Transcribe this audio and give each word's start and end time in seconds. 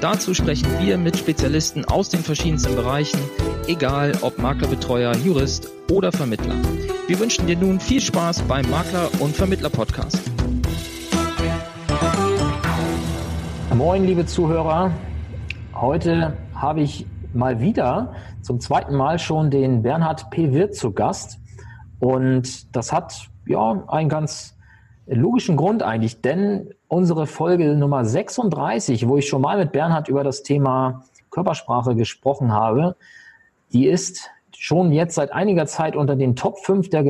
Dazu 0.00 0.32
sprechen 0.32 0.66
wir 0.80 0.96
mit 0.96 1.18
Spezialisten 1.18 1.84
aus 1.84 2.08
den 2.08 2.20
verschiedensten 2.20 2.74
Bereichen, 2.74 3.20
egal 3.66 4.12
ob 4.22 4.38
Maklerbetreuer, 4.38 5.14
Jurist 5.16 5.68
oder 5.90 6.10
Vermittler. 6.10 6.54
Wir 7.06 7.20
wünschen 7.20 7.46
dir 7.46 7.58
nun 7.58 7.78
viel 7.78 8.00
Spaß 8.00 8.40
beim 8.44 8.64
Makler- 8.70 9.10
und 9.20 9.36
Vermittler-Podcast. 9.36 10.22
Moin, 13.74 14.06
liebe 14.06 14.24
Zuhörer. 14.24 14.90
Heute 15.74 16.34
habe 16.54 16.80
ich 16.80 17.04
mal 17.34 17.60
wieder 17.60 18.14
zum 18.40 18.58
zweiten 18.58 18.94
Mal 18.94 19.18
schon 19.18 19.50
den 19.50 19.82
Bernhard 19.82 20.30
P. 20.30 20.50
Wirt 20.52 20.74
zu 20.74 20.92
Gast. 20.92 21.38
Und 21.98 22.74
das 22.74 22.90
hat 22.90 23.28
ja 23.44 23.84
einen 23.88 24.08
ganz 24.08 24.56
logischen 25.16 25.56
Grund 25.56 25.82
eigentlich, 25.82 26.20
denn 26.20 26.72
unsere 26.88 27.26
Folge 27.26 27.74
Nummer 27.74 28.04
36, 28.04 29.08
wo 29.08 29.16
ich 29.16 29.28
schon 29.28 29.42
mal 29.42 29.58
mit 29.58 29.72
Bernhard 29.72 30.08
über 30.08 30.24
das 30.24 30.42
Thema 30.42 31.04
Körpersprache 31.30 31.94
gesprochen 31.94 32.52
habe, 32.52 32.96
die 33.72 33.86
ist 33.86 34.30
schon 34.56 34.92
jetzt 34.92 35.14
seit 35.14 35.32
einiger 35.32 35.66
Zeit 35.66 35.96
unter 35.96 36.16
den 36.16 36.36
Top 36.36 36.58
5 36.58 36.90
der, 36.90 37.02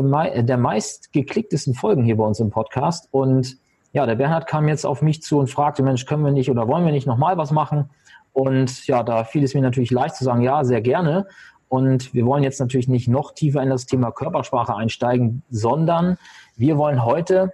der 0.43 0.56
meist 0.56 1.12
geklicktesten 1.12 1.75
Folgen 1.75 2.05
hier 2.05 2.17
bei 2.17 2.25
uns 2.25 2.41
im 2.41 2.51
Podcast. 2.51 3.09
Und 3.11 3.59
ja, 3.93 4.06
der 4.06 4.15
Bernhard 4.15 4.47
kam 4.47 4.69
jetzt 4.69 4.87
auf 4.87 5.03
mich 5.03 5.23
zu 5.23 5.39
und 5.39 5.51
fragte, 5.51 5.83
Mensch, 5.83 6.06
können 6.06 6.25
wir 6.25 6.33
nicht 6.33 6.51
oder 6.51 6.69
wollen 6.69 6.84
wir 6.84 6.93
nicht 6.93 7.06
nochmal 7.06 7.37
was 7.39 7.51
machen? 7.51 7.91
Und 8.33 8.87
ja, 8.87 9.03
da 9.03 9.25
fiel 9.25 9.43
es 9.43 9.55
mir 9.55 9.62
natürlich 9.62 9.91
leicht 9.91 10.15
zu 10.15 10.25
sagen, 10.25 10.43
ja, 10.43 10.65
sehr 10.65 10.81
gerne. 10.81 11.27
Und 11.69 12.15
wir 12.15 12.25
wollen 12.25 12.43
jetzt 12.45 12.61
natürlich 12.61 12.89
nicht 12.89 13.09
noch 13.09 13.33
tiefer 13.33 13.62
in 13.62 13.71
das 13.71 13.87
Thema 13.87 14.11
Körpersprache 14.11 14.75
einsteigen, 14.75 15.43
sondern 15.51 16.19
wir 16.56 16.78
wollen 16.78 17.05
heute 17.05 17.53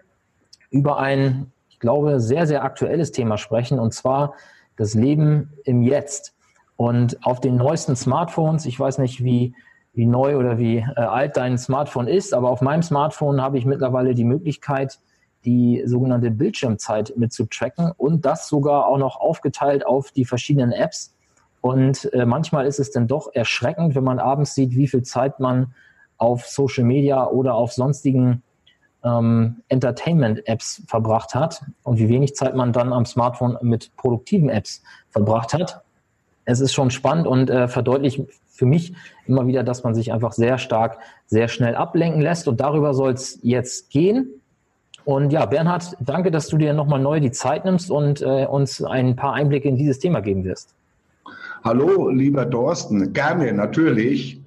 über 0.71 0.99
ein 0.99 1.53
ich 1.77 1.81
glaube, 1.81 2.21
sehr, 2.21 2.47
sehr 2.47 2.65
aktuelles 2.65 3.13
Thema 3.13 3.37
sprechen, 3.37 3.79
und 3.79 3.93
zwar 3.93 4.33
das 4.77 4.95
Leben 4.95 5.53
im 5.65 5.83
Jetzt. 5.83 6.35
Und 6.77 7.23
auf 7.23 7.39
den 7.39 7.57
neuesten 7.57 7.97
Smartphones, 7.97 8.65
ich 8.65 8.81
weiß 8.81 8.97
nicht, 8.97 9.23
wie, 9.23 9.55
wie 9.93 10.07
neu 10.07 10.39
oder 10.39 10.57
wie 10.57 10.79
äh, 10.79 11.01
alt 11.01 11.37
dein 11.37 11.59
Smartphone 11.59 12.09
ist, 12.09 12.33
aber 12.33 12.49
auf 12.49 12.63
meinem 12.63 12.83
Smartphone 12.83 13.43
habe 13.43 13.59
ich 13.59 13.67
mittlerweile 13.67 14.15
die 14.15 14.25
Möglichkeit, 14.25 15.01
die 15.45 15.83
sogenannte 15.85 16.31
Bildschirmzeit 16.31 17.13
mit 17.15 17.35
zu 17.35 17.45
tracken 17.45 17.93
und 17.99 18.25
das 18.25 18.49
sogar 18.49 18.87
auch 18.87 18.97
noch 18.97 19.21
aufgeteilt 19.21 19.85
auf 19.85 20.13
die 20.13 20.25
verschiedenen 20.25 20.73
Apps. 20.73 21.15
Und 21.61 22.11
äh, 22.15 22.25
manchmal 22.25 22.65
ist 22.67 22.79
es 22.79 22.91
dann 22.91 23.07
doch 23.07 23.29
erschreckend, 23.35 23.95
wenn 23.95 24.05
man 24.05 24.19
abends 24.19 24.55
sieht, 24.55 24.75
wie 24.77 24.89
viel 24.89 25.03
Zeit 25.03 25.41
man 25.41 25.75
auf 26.17 26.47
Social 26.47 26.85
Media 26.85 27.27
oder 27.29 27.55
auf 27.55 27.75
sonstigen 27.75 28.43
ähm, 29.07 29.63
Entertainment-Apps 29.69 30.83
verbracht 30.87 31.35
hat 31.35 31.63
und 31.85 31.99
wie 31.99 32.09
wenig 32.09 32.35
Zeit 32.35 32.57
man 32.57 32.73
dann 32.73 32.93
am 32.93 33.07
Smartphone 33.07 33.57
mit 33.63 33.95
produktiven 33.97 34.49
Apps 34.49 34.83
verbracht 35.11 35.55
hat. 35.55 35.83
Es 36.45 36.61
ist 36.61 36.75
schon 36.75 36.91
spannend 36.91 37.27
und 37.27 37.51
äh, 37.51 37.69
verdeutlicht 37.69 38.21
für 38.49 38.67
mich 38.67 38.95
immer 39.27 39.47
wieder, 39.47 39.63
dass 39.63 39.85
man 39.85 39.95
sich 39.95 40.13
einfach 40.13 40.33
sehr 40.33 40.59
stark, 40.59 40.99
sehr 41.27 41.49
schnell 41.49 41.77
ablenken 41.77 42.21
lässt. 42.21 42.49
Und 42.49 42.61
darüber 42.61 42.95
soll 42.95 43.13
es 43.13 43.39
jetzt 43.43 43.91
gehen. 43.91 44.29
Und 45.05 45.33
ja, 45.33 45.47
Bernhard, 45.47 45.97
danke, 46.01 46.31
dass 46.31 46.49
du 46.49 46.57
dir 46.57 46.73
nochmal 46.73 47.01
neu 47.01 47.21
die 47.21 47.31
Zeit 47.31 47.65
nimmst 47.65 47.91
und 47.91 48.23
äh, 48.23 48.47
uns 48.47 48.83
ein 48.83 49.15
paar 49.15 49.35
Einblicke 49.35 49.69
in 49.69 49.77
dieses 49.77 49.99
Thema 49.99 50.21
geben 50.21 50.45
wirst. 50.45 50.75
Hallo, 51.63 52.09
lieber 52.11 52.49
Thorsten. 52.49 53.13
Gerne, 53.13 53.53
natürlich 53.53 54.41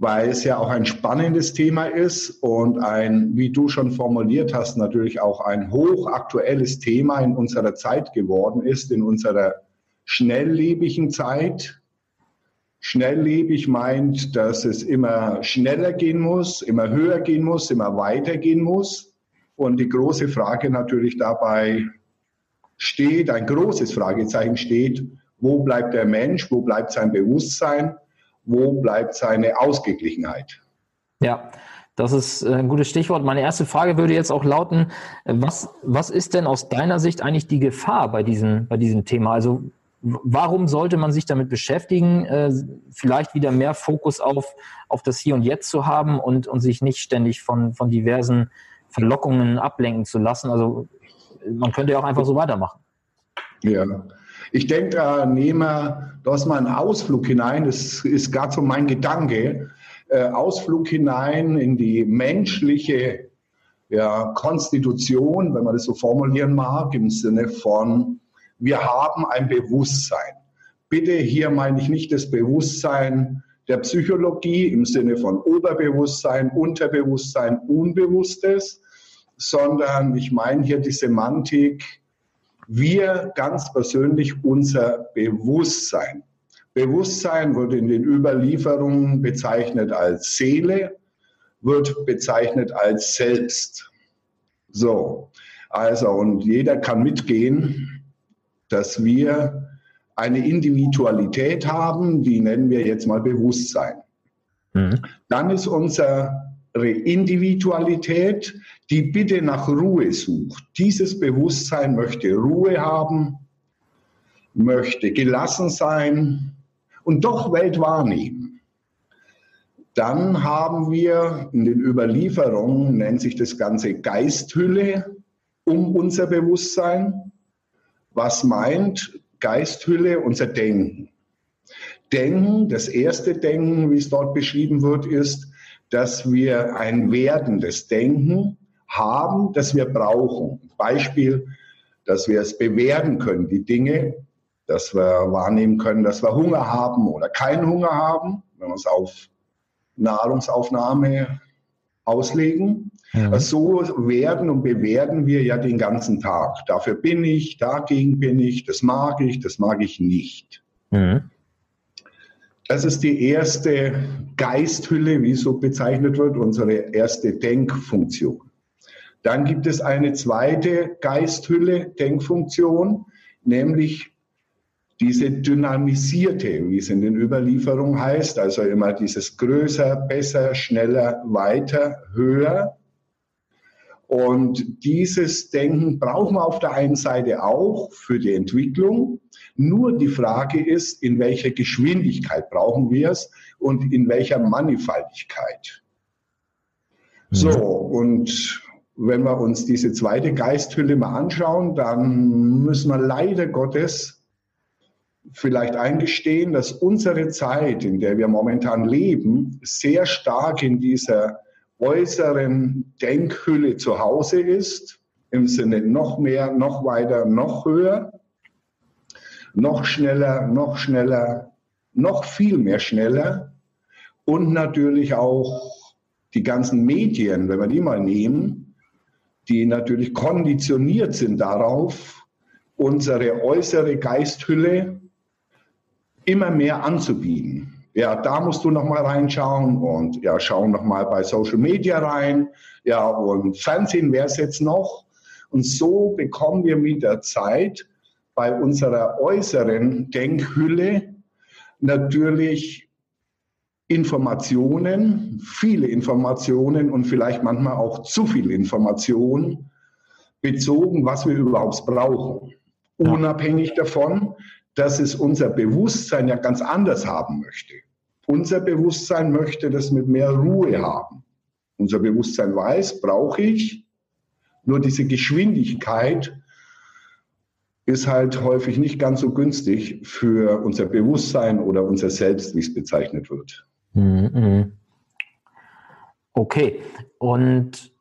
weil 0.00 0.28
es 0.28 0.44
ja 0.44 0.58
auch 0.58 0.68
ein 0.68 0.86
spannendes 0.86 1.52
Thema 1.52 1.86
ist 1.86 2.30
und 2.40 2.78
ein, 2.78 3.36
wie 3.36 3.50
du 3.50 3.68
schon 3.68 3.90
formuliert 3.90 4.54
hast, 4.54 4.76
natürlich 4.76 5.20
auch 5.20 5.40
ein 5.40 5.72
hochaktuelles 5.72 6.78
Thema 6.78 7.18
in 7.18 7.36
unserer 7.36 7.74
Zeit 7.74 8.12
geworden 8.12 8.62
ist, 8.62 8.92
in 8.92 9.02
unserer 9.02 9.54
schnelllebigen 10.04 11.10
Zeit. 11.10 11.80
Schnelllebig 12.78 13.66
meint, 13.66 14.36
dass 14.36 14.64
es 14.64 14.84
immer 14.84 15.42
schneller 15.42 15.92
gehen 15.92 16.20
muss, 16.20 16.62
immer 16.62 16.88
höher 16.88 17.18
gehen 17.18 17.42
muss, 17.42 17.72
immer 17.72 17.96
weiter 17.96 18.36
gehen 18.36 18.60
muss. 18.60 19.12
Und 19.56 19.80
die 19.80 19.88
große 19.88 20.28
Frage 20.28 20.70
natürlich 20.70 21.18
dabei 21.18 21.84
steht, 22.76 23.30
ein 23.30 23.46
großes 23.46 23.92
Fragezeichen 23.92 24.56
steht, 24.56 25.04
wo 25.40 25.64
bleibt 25.64 25.92
der 25.92 26.04
Mensch, 26.04 26.48
wo 26.52 26.60
bleibt 26.60 26.92
sein 26.92 27.10
Bewusstsein? 27.10 27.96
Wo 28.48 28.80
bleibt 28.80 29.14
seine 29.14 29.58
Ausgeglichenheit? 29.60 30.60
Ja, 31.20 31.50
das 31.94 32.12
ist 32.12 32.44
ein 32.44 32.68
gutes 32.68 32.88
Stichwort. 32.88 33.24
Meine 33.24 33.42
erste 33.42 33.66
Frage 33.66 33.96
würde 33.98 34.14
jetzt 34.14 34.32
auch 34.32 34.44
lauten, 34.44 34.90
was, 35.24 35.68
was 35.82 36.10
ist 36.10 36.34
denn 36.34 36.46
aus 36.46 36.68
deiner 36.68 36.98
Sicht 36.98 37.22
eigentlich 37.22 37.46
die 37.46 37.58
Gefahr 37.58 38.10
bei 38.10 38.22
diesem, 38.22 38.66
bei 38.66 38.76
diesem 38.76 39.04
Thema? 39.04 39.32
Also 39.32 39.62
warum 40.00 40.66
sollte 40.66 40.96
man 40.96 41.12
sich 41.12 41.26
damit 41.26 41.48
beschäftigen, 41.48 42.24
äh, 42.24 42.52
vielleicht 42.90 43.34
wieder 43.34 43.50
mehr 43.50 43.74
Fokus 43.74 44.20
auf, 44.20 44.54
auf 44.88 45.02
das 45.02 45.18
Hier 45.18 45.34
und 45.34 45.42
Jetzt 45.42 45.68
zu 45.68 45.86
haben 45.86 46.18
und, 46.18 46.46
und 46.46 46.60
sich 46.60 46.82
nicht 46.82 46.98
ständig 46.98 47.42
von, 47.42 47.74
von 47.74 47.90
diversen 47.90 48.50
Verlockungen 48.88 49.58
ablenken 49.58 50.04
zu 50.04 50.18
lassen? 50.18 50.50
Also 50.50 50.88
man 51.50 51.72
könnte 51.72 51.92
ja 51.92 51.98
auch 51.98 52.04
einfach 52.04 52.24
so 52.24 52.34
weitermachen. 52.34 52.80
Ja, 53.62 53.84
ich 54.52 54.66
denke, 54.66 54.90
da 54.90 55.26
nehmen 55.26 55.60
wir, 55.60 56.18
da 56.24 56.34
ist 56.34 56.46
mal 56.46 56.58
ein 56.58 56.66
Ausflug 56.66 57.26
hinein, 57.26 57.64
das 57.64 58.04
ist 58.04 58.32
gerade 58.32 58.52
so 58.52 58.62
mein 58.62 58.86
Gedanke, 58.86 59.70
äh, 60.08 60.24
Ausflug 60.24 60.88
hinein 60.88 61.58
in 61.58 61.76
die 61.76 62.04
menschliche 62.04 63.28
ja, 63.88 64.32
Konstitution, 64.34 65.54
wenn 65.54 65.64
man 65.64 65.74
das 65.74 65.84
so 65.84 65.94
formulieren 65.94 66.54
mag, 66.54 66.94
im 66.94 67.10
Sinne 67.10 67.48
von, 67.48 68.20
wir 68.58 68.82
haben 68.82 69.24
ein 69.26 69.48
Bewusstsein. 69.48 70.34
Bitte, 70.88 71.12
hier 71.12 71.50
meine 71.50 71.80
ich 71.80 71.88
nicht 71.88 72.12
das 72.12 72.30
Bewusstsein 72.30 73.42
der 73.68 73.78
Psychologie 73.78 74.66
im 74.68 74.84
Sinne 74.84 75.16
von 75.18 75.38
Oberbewusstsein, 75.38 76.50
Unterbewusstsein, 76.50 77.58
Unbewusstes, 77.68 78.80
sondern 79.36 80.16
ich 80.16 80.32
meine 80.32 80.62
hier 80.62 80.78
die 80.78 80.90
Semantik 80.90 81.84
wir 82.68 83.32
ganz 83.34 83.72
persönlich 83.72 84.44
unser 84.44 85.08
Bewusstsein. 85.14 86.22
Bewusstsein 86.74 87.56
wird 87.56 87.72
in 87.72 87.88
den 87.88 88.04
Überlieferungen 88.04 89.20
bezeichnet 89.20 89.90
als 89.90 90.36
Seele, 90.36 90.96
wird 91.62 92.06
bezeichnet 92.06 92.70
als 92.72 93.16
Selbst. 93.16 93.90
So, 94.70 95.30
also 95.70 96.10
und 96.10 96.42
jeder 96.44 96.76
kann 96.76 97.02
mitgehen, 97.02 98.04
dass 98.68 99.02
wir 99.02 99.66
eine 100.14 100.46
Individualität 100.46 101.66
haben, 101.66 102.22
die 102.22 102.40
nennen 102.40 102.68
wir 102.70 102.86
jetzt 102.86 103.06
mal 103.06 103.20
Bewusstsein. 103.20 103.94
Mhm. 104.74 105.00
Dann 105.28 105.50
ist 105.50 105.66
unser 105.66 106.54
Individualität, 106.74 108.54
die 108.90 109.02
bitte 109.02 109.42
nach 109.42 109.68
Ruhe 109.68 110.12
sucht. 110.12 110.64
Dieses 110.78 111.18
Bewusstsein 111.18 111.94
möchte 111.94 112.34
Ruhe 112.34 112.78
haben, 112.78 113.36
möchte 114.54 115.12
gelassen 115.12 115.68
sein 115.68 116.52
und 117.04 117.24
doch 117.24 117.52
Welt 117.52 117.78
wahrnehmen. 117.78 118.60
Dann 119.94 120.42
haben 120.44 120.90
wir 120.90 121.50
in 121.52 121.64
den 121.64 121.80
Überlieferungen, 121.80 122.96
nennt 122.96 123.20
sich 123.20 123.34
das 123.34 123.58
Ganze 123.58 123.94
Geisthülle 123.94 125.16
um 125.64 125.94
unser 125.94 126.26
Bewusstsein. 126.26 127.32
Was 128.12 128.44
meint 128.44 129.20
Geisthülle? 129.40 130.20
Unser 130.20 130.46
Denken. 130.46 131.10
Denken, 132.12 132.68
das 132.68 132.88
erste 132.88 133.34
Denken, 133.34 133.90
wie 133.90 133.98
es 133.98 134.08
dort 134.08 134.34
beschrieben 134.34 134.82
wird, 134.82 135.04
ist, 135.04 135.48
dass 135.90 136.30
wir 136.30 136.76
ein 136.76 137.10
werdendes 137.12 137.86
Denken 137.88 138.56
haben, 138.88 139.52
das 139.52 139.74
wir 139.74 139.86
brauchen. 139.86 140.60
Beispiel, 140.76 141.46
dass 142.04 142.26
wir 142.26 142.40
es 142.40 142.56
bewerten 142.56 143.18
können, 143.18 143.48
die 143.48 143.64
Dinge, 143.64 144.14
dass 144.66 144.94
wir 144.94 145.30
wahrnehmen 145.30 145.78
können, 145.78 146.02
dass 146.02 146.22
wir 146.22 146.34
Hunger 146.34 146.66
haben 146.66 147.06
oder 147.08 147.28
keinen 147.28 147.66
Hunger 147.68 147.90
haben, 147.90 148.42
wenn 148.58 148.68
wir 148.68 148.74
es 148.74 148.86
auf 148.86 149.28
Nahrungsaufnahme 149.96 151.40
auslegen. 152.04 152.90
Ja. 153.12 153.38
So 153.38 153.82
werden 154.06 154.50
und 154.50 154.62
bewerten 154.62 155.26
wir 155.26 155.42
ja 155.42 155.56
den 155.56 155.78
ganzen 155.78 156.20
Tag. 156.20 156.56
Dafür 156.66 156.94
bin 156.94 157.24
ich, 157.24 157.56
dagegen 157.56 158.18
bin 158.20 158.38
ich, 158.38 158.64
das 158.64 158.82
mag 158.82 159.20
ich, 159.20 159.40
das 159.40 159.58
mag 159.58 159.82
ich 159.82 159.98
nicht. 159.98 160.62
Mhm. 160.90 161.30
Das 162.68 162.84
ist 162.84 163.02
die 163.02 163.22
erste 163.22 163.94
Geisthülle, 164.36 165.22
wie 165.22 165.34
so 165.34 165.58
bezeichnet 165.58 166.18
wird, 166.18 166.36
unsere 166.36 166.72
erste 166.72 167.32
Denkfunktion. 167.32 168.47
Dann 169.22 169.44
gibt 169.44 169.66
es 169.66 169.80
eine 169.80 170.12
zweite 170.12 170.96
Geisthülle, 171.00 171.90
Denkfunktion, 171.90 173.06
nämlich 173.42 174.12
diese 175.00 175.30
dynamisierte, 175.30 176.68
wie 176.68 176.78
es 176.78 176.90
in 176.90 177.00
den 177.00 177.14
Überlieferungen 177.14 178.00
heißt, 178.00 178.38
also 178.38 178.62
immer 178.62 178.92
dieses 178.92 179.36
größer, 179.36 179.96
besser, 179.96 180.54
schneller, 180.54 181.22
weiter, 181.24 182.02
höher. 182.14 182.76
Und 184.08 184.84
dieses 184.84 185.50
Denken 185.50 185.98
brauchen 185.98 186.36
wir 186.36 186.46
auf 186.46 186.58
der 186.58 186.72
einen 186.72 186.96
Seite 186.96 187.42
auch 187.42 187.92
für 187.92 188.18
die 188.18 188.34
Entwicklung. 188.34 189.20
Nur 189.54 189.98
die 189.98 190.08
Frage 190.08 190.64
ist, 190.64 191.02
in 191.02 191.18
welcher 191.18 191.50
Geschwindigkeit 191.50 192.48
brauchen 192.50 192.90
wir 192.90 193.10
es 193.10 193.30
und 193.58 193.92
in 193.92 194.08
welcher 194.08 194.38
Mannigfaltigkeit. 194.38 195.82
So, 197.30 197.50
mhm. 197.50 197.94
und 197.94 198.67
wenn 199.00 199.22
wir 199.22 199.40
uns 199.40 199.64
diese 199.64 199.92
zweite 199.92 200.34
Geisthülle 200.34 200.96
mal 200.96 201.16
anschauen, 201.16 201.76
dann 201.76 202.64
müssen 202.64 202.90
wir 202.90 202.98
leider 202.98 203.46
Gottes 203.46 204.24
vielleicht 205.32 205.76
eingestehen, 205.76 206.52
dass 206.52 206.72
unsere 206.72 207.28
Zeit, 207.28 207.84
in 207.84 208.00
der 208.00 208.18
wir 208.18 208.26
momentan 208.26 208.86
leben, 208.86 209.60
sehr 209.62 210.04
stark 210.04 210.64
in 210.64 210.80
dieser 210.80 211.38
äußeren 211.78 212.92
Denkhülle 213.00 213.76
zu 213.76 214.00
Hause 214.00 214.40
ist, 214.40 214.98
im 215.30 215.46
Sinne 215.46 215.80
noch 215.80 216.18
mehr, 216.18 216.52
noch 216.52 216.84
weiter, 216.84 217.24
noch 217.24 217.66
höher, 217.66 218.12
noch 219.54 219.84
schneller, 219.84 220.48
noch 220.48 220.76
schneller, 220.76 221.52
noch 221.92 222.24
viel 222.24 222.58
mehr 222.58 222.80
schneller 222.80 223.52
und 224.24 224.52
natürlich 224.52 225.14
auch 225.14 225.84
die 226.34 226.42
ganzen 226.42 226.84
Medien, 226.84 227.48
wenn 227.48 227.60
wir 227.60 227.68
die 227.68 227.80
mal 227.80 228.00
nehmen, 228.00 228.57
die 229.48 229.66
natürlich 229.66 230.14
konditioniert 230.14 231.14
sind 231.14 231.38
darauf, 231.38 232.22
unsere 232.76 233.42
äußere 233.42 233.96
Geisthülle 233.96 235.00
immer 236.24 236.50
mehr 236.50 236.84
anzubieten. 236.84 237.74
Ja, 237.94 238.14
da 238.14 238.40
musst 238.40 238.64
du 238.64 238.70
noch 238.70 238.84
mal 238.84 239.04
reinschauen 239.04 239.78
und 239.78 240.22
ja, 240.22 240.38
schau 240.38 240.68
noch 240.68 240.84
mal 240.84 241.04
bei 241.04 241.22
Social 241.22 241.56
Media 241.56 241.98
rein. 241.98 242.48
Ja, 242.84 243.08
und 243.08 243.58
Fernsehen 243.58 244.12
wäre 244.12 244.26
es 244.26 244.36
jetzt 244.36 244.60
noch. 244.60 245.06
Und 245.50 245.64
so 245.64 246.10
bekommen 246.10 246.64
wir 246.64 246.76
mit 246.76 247.02
der 247.02 247.22
Zeit 247.22 247.88
bei 248.34 248.54
unserer 248.54 249.18
äußeren 249.20 250.10
Denkhülle 250.10 251.14
natürlich 251.80 252.87
Informationen, 253.88 255.40
viele 255.42 255.86
Informationen 255.86 256.90
und 256.90 257.04
vielleicht 257.04 257.42
manchmal 257.42 257.74
auch 257.74 258.02
zu 258.02 258.26
viel 258.26 258.50
Information 258.50 259.70
bezogen, 260.42 261.04
was 261.04 261.26
wir 261.26 261.36
überhaupt 261.36 261.84
brauchen. 261.86 262.52
Unabhängig 262.98 263.74
davon, 263.74 264.34
dass 264.74 265.00
es 265.00 265.14
unser 265.14 265.48
Bewusstsein 265.48 266.28
ja 266.28 266.36
ganz 266.36 266.60
anders 266.60 267.06
haben 267.06 267.40
möchte. 267.40 267.74
Unser 268.26 268.60
Bewusstsein 268.60 269.32
möchte 269.32 269.70
das 269.70 269.90
mit 269.90 270.06
mehr 270.06 270.30
Ruhe 270.30 270.80
haben. 270.82 271.24
Unser 271.78 271.98
Bewusstsein 271.98 272.54
weiß, 272.54 273.00
brauche 273.00 273.40
ich, 273.40 273.86
nur 274.64 274.80
diese 274.80 275.06
Geschwindigkeit 275.06 276.36
ist 277.86 278.06
halt 278.06 278.42
häufig 278.42 278.76
nicht 278.76 278.98
ganz 278.98 279.20
so 279.20 279.30
günstig 279.30 280.06
für 280.06 280.60
unser 280.62 280.84
Bewusstsein 280.84 281.58
oder 281.58 281.82
unser 281.84 282.10
Selbst, 282.10 282.54
wie 282.54 282.60
es 282.60 282.74
bezeichnet 282.74 283.30
wird. 283.30 283.66
Mhm. 283.92 284.72
Okay, 286.32 286.82
und 287.18 287.92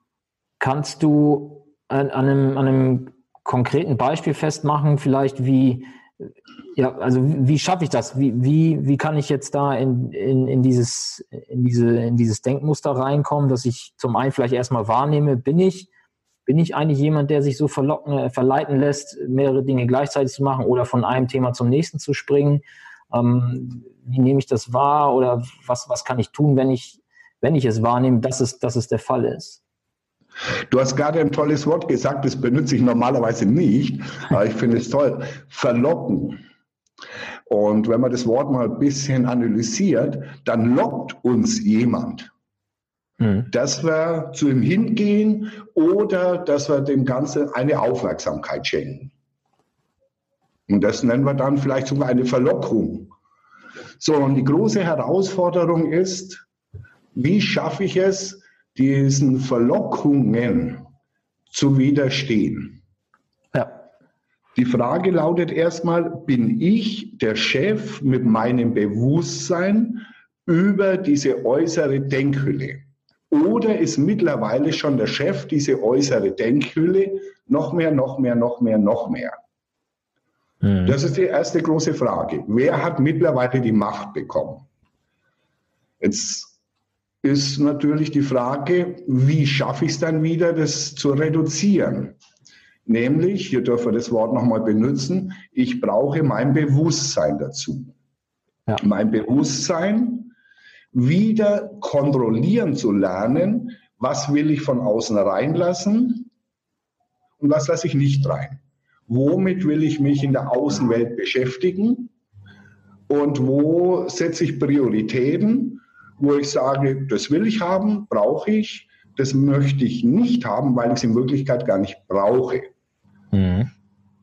kannst 0.60 1.02
du 1.04 1.66
an, 1.88 2.10
einem, 2.12 2.58
an 2.58 2.68
einem 2.68 3.12
konkreten 3.44 3.98
Beispiel 3.98 4.34
festmachen, 4.34 4.98
vielleicht 4.98 5.44
wie, 5.44 5.86
ja, 6.76 6.96
also 6.98 7.22
wie 7.24 7.58
schaffe 7.58 7.84
ich 7.84 7.90
das? 7.90 8.20
Wie, 8.20 8.34
wie, 8.44 8.86
wie 8.86 8.98
kann 8.98 9.18
ich 9.18 9.30
jetzt 9.30 9.56
da 9.56 9.74
in, 9.74 10.12
in, 10.12 10.48
in, 10.48 10.62
dieses, 10.62 11.26
in, 11.48 11.64
diese, 11.66 11.98
in 11.98 12.18
dieses 12.18 12.42
Denkmuster 12.42 12.92
reinkommen, 12.92 13.50
dass 13.50 13.66
ich 13.66 13.94
zum 13.98 14.16
einen 14.16 14.32
vielleicht 14.32 14.54
erstmal 14.54 14.88
wahrnehme, 14.88 15.38
bin 15.38 15.60
ich, 15.60 15.90
bin 16.46 16.60
ich 16.60 16.76
eigentlich 16.76 17.00
jemand, 17.00 17.30
der 17.30 17.42
sich 17.42 17.58
so 17.58 17.68
verlocken, 17.68 18.30
verleiten 18.30 18.80
lässt, 18.80 19.18
mehrere 19.28 19.64
Dinge 19.64 19.88
gleichzeitig 19.88 20.34
zu 20.34 20.44
machen 20.44 20.66
oder 20.66 20.86
von 20.86 21.04
einem 21.04 21.28
Thema 21.28 21.54
zum 21.54 21.70
nächsten 21.70 22.00
zu 22.00 22.14
springen? 22.14 22.62
Ähm, 23.14 23.86
wie 24.06 24.20
nehme 24.20 24.40
ich 24.40 24.48
das 24.48 24.74
wahr 24.74 25.14
oder 25.14 25.44
was, 25.66 25.90
was 25.90 26.06
kann 26.06 26.20
ich 26.20 26.30
tun, 26.30 26.56
wenn 26.56 26.72
ich, 26.72 27.02
wenn 27.42 27.56
ich 27.56 27.66
es 27.66 27.82
wahrnehme, 27.82 28.20
dass 28.20 28.40
es, 28.40 28.60
dass 28.60 28.76
es 28.76 28.88
der 28.88 29.00
Fall 29.00 29.26
ist? 29.26 29.64
Du 30.70 30.80
hast 30.80 30.96
gerade 30.96 31.20
ein 31.20 31.32
tolles 31.32 31.66
Wort 31.66 31.88
gesagt, 31.88 32.26
das 32.26 32.40
benutze 32.40 32.76
ich 32.76 32.82
normalerweise 32.82 33.46
nicht, 33.46 34.02
aber 34.30 34.46
ich 34.46 34.54
finde 34.54 34.78
es 34.78 34.90
toll. 34.90 35.24
Verlocken. 35.48 36.40
Und 37.46 37.88
wenn 37.88 38.02
man 38.02 38.12
das 38.12 38.28
Wort 38.28 38.52
mal 38.52 38.66
ein 38.66 38.80
bisschen 38.80 39.26
analysiert, 39.26 40.20
dann 40.46 40.76
lockt 40.76 41.16
uns 41.24 41.64
jemand. 41.64 42.32
Mhm. 43.20 43.48
Dass 43.52 43.84
wir 43.84 44.32
zu 44.34 44.50
ihm 44.50 44.62
hingehen 44.62 45.52
oder 45.74 46.38
dass 46.38 46.70
wir 46.70 46.82
dem 46.82 47.06
Ganzen 47.06 47.50
eine 47.54 47.80
Aufmerksamkeit 47.80 48.68
schenken. 48.68 49.12
Und 50.70 50.82
das 50.82 51.04
nennen 51.04 51.24
wir 51.24 51.34
dann 51.34 51.58
vielleicht 51.58 51.88
sogar 51.88 52.10
eine 52.10 52.26
Verlockung. 52.26 53.14
So, 54.00 54.16
und 54.16 54.36
die 54.36 54.44
große 54.44 54.84
Herausforderung 54.84 55.92
ist, 55.92 56.46
wie 57.16 57.42
schaffe 57.42 57.86
ich 57.86 57.98
es, 57.98 58.42
diesen 58.78 59.40
Verlockungen 59.40 60.86
zu 61.50 61.78
widerstehen? 61.78 62.84
Ja. 63.56 63.72
Die 64.56 64.66
Frage 64.66 65.12
lautet 65.12 65.52
erstmal, 65.52 66.10
bin 66.26 66.62
ich 66.62 67.18
der 67.18 67.36
Chef 67.36 68.02
mit 68.02 68.24
meinem 68.26 68.74
Bewusstsein 68.74 70.06
über 70.46 70.98
diese 70.98 71.44
äußere 71.46 72.02
Denkhülle? 72.02 72.82
Oder 73.30 73.78
ist 73.80 73.98
mittlerweile 73.98 74.72
schon 74.72 74.98
der 74.98 75.08
Chef 75.08 75.48
diese 75.48 75.82
äußere 75.82 76.32
Denkhülle 76.32 77.20
noch 77.48 77.74
mehr, 77.74 77.92
noch 77.92 78.20
mehr, 78.20 78.36
noch 78.36 78.62
mehr, 78.62 78.78
noch 78.78 79.10
mehr? 79.10 79.32
Mhm. 80.68 80.86
Das 80.88 81.04
ist 81.04 81.18
die 81.18 81.24
erste 81.24 81.62
große 81.62 81.94
Frage. 81.94 82.44
Wer 82.48 82.84
hat 82.84 83.00
mittlerweile 83.00 83.62
die 83.62 83.72
Macht 83.72 84.14
bekommen? 84.14 84.66
Jetzt 86.00 86.60
ist 87.22 87.60
natürlich 87.60 88.12
die 88.12 88.22
Frage, 88.22 88.98
wie 89.08 89.48
schaffe 89.48 89.86
ich 89.86 89.92
es 89.92 90.00
dann 90.00 90.24
wieder, 90.24 90.54
das 90.54 90.96
zu 90.96 91.12
reduzieren? 91.12 92.16
Nämlich, 92.86 93.48
hier 93.48 93.64
dürfen 93.64 93.88
wir 93.88 93.92
das 93.94 94.12
Wort 94.12 94.34
nochmal 94.34 94.62
benutzen, 94.62 95.34
ich 95.52 95.82
brauche 95.82 96.24
mein 96.24 96.54
Bewusstsein 96.54 97.38
dazu. 97.38 97.86
Ja. 98.68 98.78
Mein 98.84 99.12
Bewusstsein 99.12 100.32
wieder 100.92 101.72
kontrollieren 101.80 102.76
zu 102.76 102.92
lernen, 102.92 103.72
was 104.00 104.34
will 104.34 104.52
ich 104.52 104.62
von 104.62 104.80
außen 104.80 105.18
reinlassen 105.18 106.30
und 107.40 107.50
was 107.50 107.68
lasse 107.68 107.88
ich 107.88 107.96
nicht 107.96 108.28
rein 108.28 108.60
womit 109.08 109.66
will 109.66 109.84
ich 109.84 110.00
mich 110.00 110.24
in 110.24 110.34
der 110.34 110.52
Außenwelt 110.52 111.16
beschäftigen 111.16 112.10
und 113.08 113.46
wo 113.46 114.08
setze 114.10 114.44
ich 114.44 114.60
Prioritäten, 114.60 115.82
wo 116.20 116.36
ich 116.36 116.50
sage, 116.50 117.06
das 117.08 117.32
will 117.32 117.48
ich 117.48 117.62
haben, 117.62 118.08
brauche 118.10 118.52
ich, 118.52 118.90
das 119.18 119.34
möchte 119.34 119.86
ich 119.86 120.04
nicht 120.04 120.46
haben, 120.46 120.76
weil 120.76 120.90
ich 120.90 120.98
es 120.98 121.04
in 121.04 121.16
Wirklichkeit 121.16 121.66
gar 121.66 121.80
nicht 121.80 121.98
brauche. 122.08 122.62
Mhm. 123.32 123.72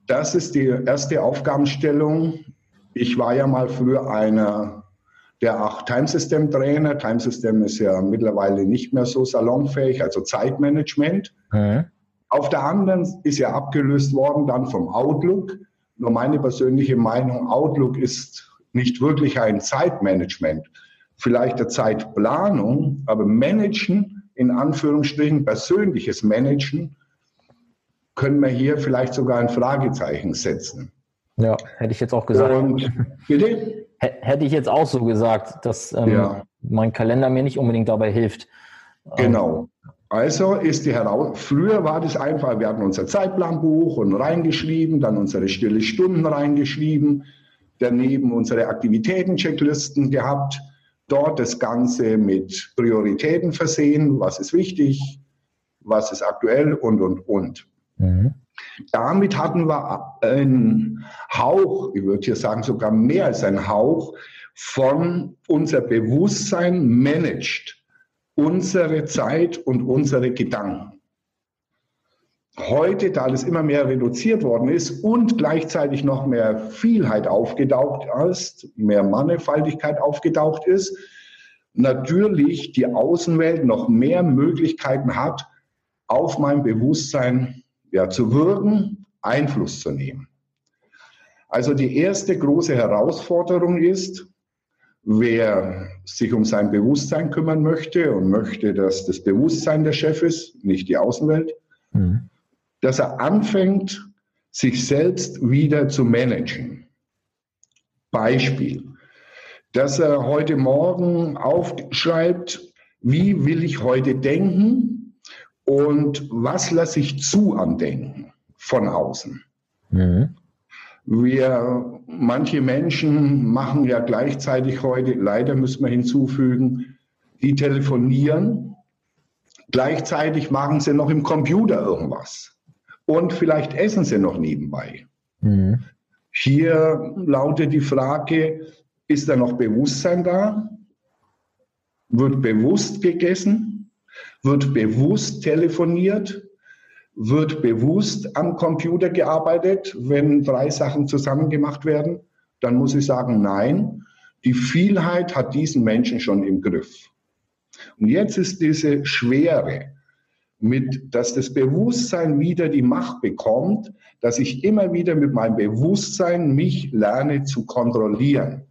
Das 0.07 0.35
ist 0.35 0.55
die 0.55 0.67
erste 0.67 1.23
Aufgabenstellung. 1.23 2.41
Ich 2.93 3.17
war 3.19 3.35
ja 3.35 3.47
mal 3.47 3.69
früher 3.69 4.09
einer 4.11 4.85
der 5.41 5.61
acht 5.61 5.87
Timesystem-Trainer. 5.87 6.99
Timesystem 6.99 7.63
ist 7.65 7.79
ja 7.79 8.01
mittlerweile 8.03 8.67
nicht 8.67 8.93
mehr 8.93 9.07
so 9.07 9.25
salonfähig, 9.25 10.03
also 10.03 10.21
Zeitmanagement. 10.21 11.35
Mhm. 11.53 11.87
Auf 12.29 12.49
der 12.49 12.65
anderen 12.65 13.07
ist 13.23 13.39
ja 13.39 13.53
abgelöst 13.53 14.13
worden 14.15 14.47
dann 14.47 14.67
vom 14.67 14.89
Outlook. 14.89 15.57
Nur 15.97 16.11
meine 16.11 16.41
persönliche 16.41 16.97
Meinung, 16.97 17.49
Outlook 17.49 17.97
ist 17.97 18.51
nicht 18.73 19.01
wirklich 19.01 19.41
ein 19.41 19.61
Zeitmanagement, 19.61 20.69
vielleicht 21.17 21.59
der 21.59 21.69
Zeitplanung, 21.69 23.03
aber 23.07 23.25
Managen, 23.25 24.29
in 24.35 24.51
Anführungsstrichen 24.51 25.45
persönliches 25.45 26.23
Managen, 26.25 26.97
können 28.17 28.41
wir 28.41 28.49
hier 28.49 28.79
vielleicht 28.79 29.15
sogar 29.15 29.39
ein 29.39 29.49
Fragezeichen 29.49 30.35
setzen. 30.35 30.91
Ja, 31.37 31.57
hätte 31.79 31.93
ich 31.93 32.01
jetzt 32.01 32.15
auch 32.15 32.27
gesagt. 32.27 32.55
Und, 32.55 32.93
bitte? 33.29 33.87
Hätte 33.99 34.45
ich 34.45 34.53
jetzt 34.53 34.69
auch 34.69 34.87
so 34.87 35.05
gesagt, 35.05 35.65
dass 35.65 35.93
ähm, 35.93 36.09
ja. 36.09 36.43
mein 36.61 36.93
Kalender 36.93 37.31
mir 37.31 37.43
nicht 37.43 37.59
unbedingt 37.59 37.89
dabei 37.89 38.13
hilft. 38.13 38.49
Genau. 39.17 39.69
Also 40.15 40.55
ist 40.55 40.87
die 40.87 40.93
Heraus 40.93 41.41
früher 41.41 41.83
war 41.83 42.01
das 42.01 42.17
einfach, 42.17 42.61
wir 42.61 42.69
hatten 42.69 42.83
unser 42.83 43.05
Zeitplanbuch 43.05 43.97
und 43.97 44.15
reingeschrieben, 44.15 45.01
dann 45.01 45.17
unsere 45.17 45.49
stille 45.49 45.81
Stunden 45.81 46.25
reingeschrieben. 46.25 47.25
daneben 47.81 48.31
unsere 48.31 48.69
Aktivitäten-Checklisten 48.69 50.13
gehabt, 50.13 50.61
dort 51.09 51.41
das 51.41 51.59
Ganze 51.59 52.17
mit 52.17 52.73
Prioritäten 52.77 53.53
versehen, 53.53 54.21
was 54.21 54.39
ist 54.39 54.53
wichtig, 54.53 55.19
was 55.81 56.13
ist 56.13 56.23
aktuell 56.23 56.75
und, 56.75 57.01
und, 57.01 57.29
und. 57.29 57.67
Mhm. 57.97 58.35
Damit 58.93 59.37
hatten 59.37 59.67
wir 59.67 60.17
einen 60.23 61.05
Hauch, 61.33 61.93
ich 61.93 62.05
würde 62.05 62.25
hier 62.25 62.37
sagen 62.37 62.63
sogar 62.63 62.93
mehr 62.93 63.27
als 63.27 63.43
ein 63.43 63.67
Hauch, 63.67 64.15
von 64.55 65.37
unser 65.49 65.81
Bewusstsein 65.81 66.87
managt 66.87 67.84
unsere 68.35 69.05
Zeit 69.05 69.59
und 69.59 69.83
unsere 69.83 70.33
Gedanken. 70.33 71.01
Heute, 72.59 73.11
da 73.11 73.23
alles 73.23 73.43
immer 73.43 73.65
mehr 73.65 73.89
reduziert 73.89 74.45
worden 74.45 74.69
ist 74.69 75.03
und 75.03 75.39
gleichzeitig 75.39 76.05
noch 76.05 76.25
mehr 76.27 76.71
Vielheit 76.71 77.27
aufgetaucht 77.27 78.07
ist, 78.31 78.69
mehr 78.77 79.03
Mannigfaltigkeit 79.03 80.01
aufgetaucht 80.01 80.67
ist, 80.67 80.97
natürlich 81.73 82.71
die 82.73 82.87
Außenwelt 82.87 83.65
noch 83.65 83.89
mehr 83.89 84.23
Möglichkeiten 84.23 85.17
hat, 85.17 85.45
auf 86.07 86.39
mein 86.39 86.63
Bewusstsein 86.63 87.65
ja, 87.91 88.09
zu 88.09 88.33
wirken, 88.33 89.05
Einfluss 89.21 89.81
zu 89.81 89.91
nehmen. 89.91 90.29
Also 91.49 91.75
die 91.75 91.97
erste 91.97 92.39
große 92.39 92.75
Herausforderung 92.75 93.79
ist, 93.79 94.29
wer 95.05 95.89
sich 96.05 96.33
um 96.33 96.45
sein 96.45 96.71
Bewusstsein 96.71 97.31
kümmern 97.31 97.63
möchte 97.63 98.13
und 98.13 98.29
möchte, 98.29 98.75
dass 98.75 99.07
das 99.07 99.23
Bewusstsein 99.23 99.85
der 99.85 99.93
Chef 99.93 100.23
ist, 100.23 100.65
nicht 100.65 100.89
die 100.89 100.97
Außenwelt, 100.97 101.53
mhm. 101.93 102.29
dass 102.81 102.99
er 102.99 103.21
anfängt, 103.21 104.11
sich 104.51 104.87
selbst 104.87 105.39
wieder 105.43 105.89
zu 105.89 106.05
managen. 106.05 106.87
Beispiel, 108.11 108.85
dass 109.73 109.99
er 109.99 110.25
heute 110.25 110.57
Morgen 110.57 111.37
aufschreibt, 111.37 112.73
wie 113.01 113.45
will 113.45 113.65
ich 113.65 113.83
heute 113.83 114.15
denken 114.15 115.17
und 115.65 116.29
was 116.31 116.71
lasse 116.71 117.01
ich 117.01 117.21
zu 117.23 117.57
am 117.57 117.77
Denken 117.79 118.33
von 118.57 118.89
außen. 118.89 119.43
Mhm. 119.91 120.37
Wir, 121.07 122.01
manche 122.07 122.61
Menschen 122.61 123.47
machen 123.47 123.85
ja 123.85 124.01
gleichzeitig 124.01 124.83
heute, 124.83 125.13
leider 125.13 125.55
müssen 125.55 125.85
wir 125.85 125.91
hinzufügen, 125.91 126.97
die 127.43 127.55
telefonieren. 127.55 128.75
Gleichzeitig 129.71 130.51
machen 130.51 130.81
sie 130.81 130.95
noch 130.95 131.11
im 131.11 131.23
Computer 131.23 131.83
irgendwas. 131.83 132.57
Und 133.07 133.33
vielleicht 133.33 133.75
essen 133.75 134.05
sie 134.05 134.19
noch 134.19 134.39
nebenbei. 134.39 135.07
Mhm. 135.41 135.85
Hier 136.31 137.13
lautet 137.17 137.73
die 137.73 137.81
Frage, 137.81 138.67
ist 139.07 139.29
da 139.29 139.37
noch 139.37 139.53
Bewusstsein 139.55 140.25
da? 140.25 140.71
Wird 142.09 142.41
bewusst 142.41 143.03
gegessen? 143.03 143.91
Wird 144.43 144.73
bewusst 144.73 145.43
telefoniert? 145.43 146.43
Wird 147.17 147.63
bewusst 147.63 148.37
am 148.37 148.57
Computer 148.57 149.09
gearbeitet, 149.09 149.97
wenn 149.99 150.43
drei 150.43 150.71
Sachen 150.71 151.07
zusammen 151.07 151.49
gemacht 151.49 151.85
werden, 151.85 152.21
dann 152.61 152.77
muss 152.77 152.95
ich 152.95 153.07
sagen, 153.07 153.41
nein, 153.41 154.03
die 154.45 154.55
Vielheit 154.55 155.35
hat 155.35 155.55
diesen 155.55 155.85
Menschen 155.85 156.21
schon 156.21 156.45
im 156.45 156.61
Griff. 156.61 157.11
Und 157.99 158.09
jetzt 158.09 158.37
ist 158.37 158.61
diese 158.61 159.05
Schwere, 159.05 159.95
mit, 160.61 161.15
dass 161.15 161.35
das 161.35 161.53
Bewusstsein 161.53 162.41
wieder 162.41 162.69
die 162.69 162.83
Macht 162.83 163.21
bekommt, 163.21 163.93
dass 164.21 164.39
ich 164.39 164.65
immer 164.65 164.93
wieder 164.93 165.15
mit 165.15 165.33
meinem 165.33 165.57
Bewusstsein 165.57 166.55
mich 166.55 166.91
lerne 166.93 167.45
zu 167.45 167.67
kontrollieren. 167.67 168.63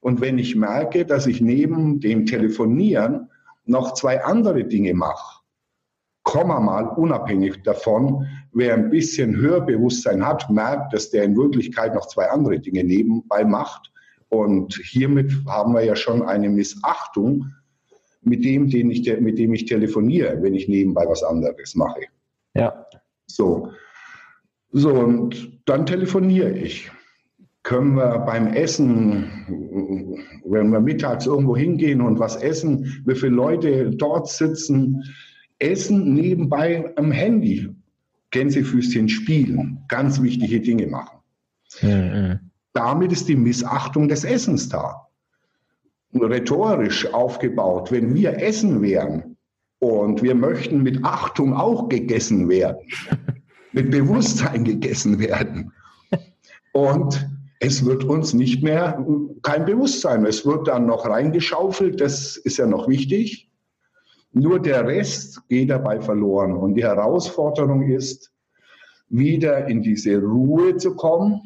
Und 0.00 0.20
wenn 0.20 0.38
ich 0.38 0.56
merke, 0.56 1.06
dass 1.06 1.26
ich 1.26 1.40
neben 1.40 2.00
dem 2.00 2.26
Telefonieren 2.26 3.28
noch 3.64 3.94
zwei 3.94 4.22
andere 4.22 4.64
Dinge 4.64 4.94
mache, 4.94 5.37
Komma 6.28 6.60
mal 6.60 6.88
unabhängig 6.88 7.62
davon, 7.62 8.26
wer 8.52 8.74
ein 8.74 8.90
bisschen 8.90 9.34
Hörbewusstsein 9.34 10.26
hat, 10.26 10.50
merkt, 10.50 10.92
dass 10.92 11.08
der 11.08 11.24
in 11.24 11.34
Wirklichkeit 11.38 11.94
noch 11.94 12.06
zwei 12.06 12.28
andere 12.28 12.60
Dinge 12.60 12.84
nebenbei 12.84 13.46
macht. 13.46 13.90
Und 14.28 14.74
hiermit 14.74 15.32
haben 15.46 15.72
wir 15.72 15.82
ja 15.82 15.96
schon 15.96 16.20
eine 16.20 16.50
Missachtung 16.50 17.46
mit 18.20 18.44
dem, 18.44 18.68
den 18.68 18.90
ich, 18.90 19.10
mit 19.20 19.38
dem 19.38 19.54
ich 19.54 19.64
telefoniere, 19.64 20.42
wenn 20.42 20.52
ich 20.52 20.68
nebenbei 20.68 21.06
was 21.08 21.22
anderes 21.22 21.74
mache. 21.74 22.02
Ja. 22.54 22.84
So. 23.26 23.72
So, 24.70 24.92
und 24.92 25.62
dann 25.64 25.86
telefoniere 25.86 26.50
ich. 26.50 26.90
Können 27.62 27.94
wir 27.94 28.18
beim 28.18 28.48
Essen, 28.48 30.36
wenn 30.44 30.68
wir 30.68 30.80
mittags 30.80 31.24
irgendwo 31.24 31.56
hingehen 31.56 32.02
und 32.02 32.18
was 32.18 32.36
essen, 32.36 33.02
wie 33.06 33.14
viele 33.14 33.32
Leute 33.34 33.88
dort 33.92 34.28
sitzen, 34.28 35.02
Essen 35.58 36.14
nebenbei 36.14 36.92
am 36.96 37.10
Handy, 37.10 37.68
Gänsefüßchen 38.30 39.08
spielen, 39.08 39.82
ganz 39.88 40.20
wichtige 40.22 40.60
Dinge 40.60 40.86
machen. 40.86 41.18
Mhm. 41.82 42.38
Damit 42.72 43.12
ist 43.12 43.28
die 43.28 43.36
Missachtung 43.36 44.08
des 44.08 44.24
Essens 44.24 44.68
da. 44.68 45.06
Rhetorisch 46.14 47.12
aufgebaut, 47.12 47.90
wenn 47.90 48.14
wir 48.14 48.40
essen 48.40 48.80
wären 48.80 49.36
und 49.78 50.22
wir 50.22 50.34
möchten 50.34 50.82
mit 50.82 51.04
Achtung 51.04 51.54
auch 51.54 51.88
gegessen 51.88 52.48
werden, 52.48 52.80
mit 53.72 53.90
Bewusstsein 53.90 54.64
gegessen 54.64 55.18
werden. 55.18 55.72
Und 56.72 57.28
es 57.60 57.84
wird 57.84 58.04
uns 58.04 58.34
nicht 58.34 58.62
mehr 58.62 59.04
kein 59.42 59.64
Bewusstsein. 59.64 60.24
Es 60.24 60.46
wird 60.46 60.68
dann 60.68 60.86
noch 60.86 61.06
reingeschaufelt, 61.06 62.00
das 62.00 62.36
ist 62.36 62.58
ja 62.58 62.66
noch 62.66 62.88
wichtig. 62.88 63.47
Nur 64.32 64.60
der 64.60 64.86
Rest 64.86 65.46
geht 65.48 65.70
dabei 65.70 66.00
verloren. 66.00 66.56
Und 66.56 66.74
die 66.74 66.84
Herausforderung 66.84 67.82
ist, 67.88 68.32
wieder 69.08 69.66
in 69.66 69.82
diese 69.82 70.20
Ruhe 70.20 70.76
zu 70.76 70.94
kommen, 70.94 71.42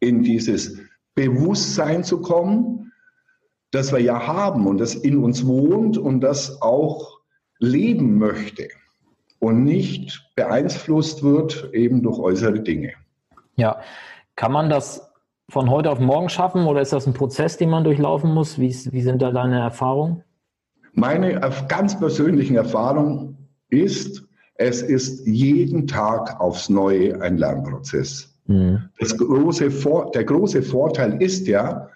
in 0.00 0.22
dieses 0.22 0.78
Bewusstsein 1.14 2.04
zu 2.04 2.20
kommen, 2.20 2.92
das 3.72 3.92
wir 3.92 3.98
ja 3.98 4.26
haben 4.26 4.66
und 4.66 4.78
das 4.78 4.94
in 4.94 5.18
uns 5.18 5.46
wohnt 5.46 5.98
und 5.98 6.20
das 6.20 6.62
auch 6.62 7.18
leben 7.58 8.18
möchte 8.18 8.68
und 9.40 9.64
nicht 9.64 10.32
beeinflusst 10.36 11.22
wird 11.22 11.70
eben 11.72 12.02
durch 12.02 12.18
äußere 12.18 12.60
Dinge. 12.60 12.92
Ja, 13.56 13.80
kann 14.36 14.52
man 14.52 14.70
das 14.70 15.12
von 15.50 15.70
heute 15.70 15.90
auf 15.90 15.98
morgen 15.98 16.28
schaffen 16.28 16.66
oder 16.66 16.80
ist 16.80 16.92
das 16.92 17.06
ein 17.06 17.14
Prozess, 17.14 17.56
den 17.56 17.70
man 17.70 17.84
durchlaufen 17.84 18.32
muss? 18.32 18.58
Wie, 18.58 18.68
wie 18.68 19.02
sind 19.02 19.20
da 19.20 19.32
deine 19.32 19.60
Erfahrungen? 19.60 20.22
Meine 20.98 21.40
ganz 21.68 21.96
persönlichen 21.96 22.56
Erfahrung 22.56 23.36
ist, 23.70 24.24
es 24.54 24.82
ist 24.82 25.24
jeden 25.26 25.86
Tag 25.86 26.40
aufs 26.40 26.68
Neue 26.68 27.20
ein 27.20 27.38
Lernprozess. 27.38 28.36
Mhm. 28.46 28.80
Große 28.98 29.70
der 30.12 30.24
große 30.24 30.60
Vorteil 30.60 31.22
ist 31.22 31.46
ja, 31.46 31.88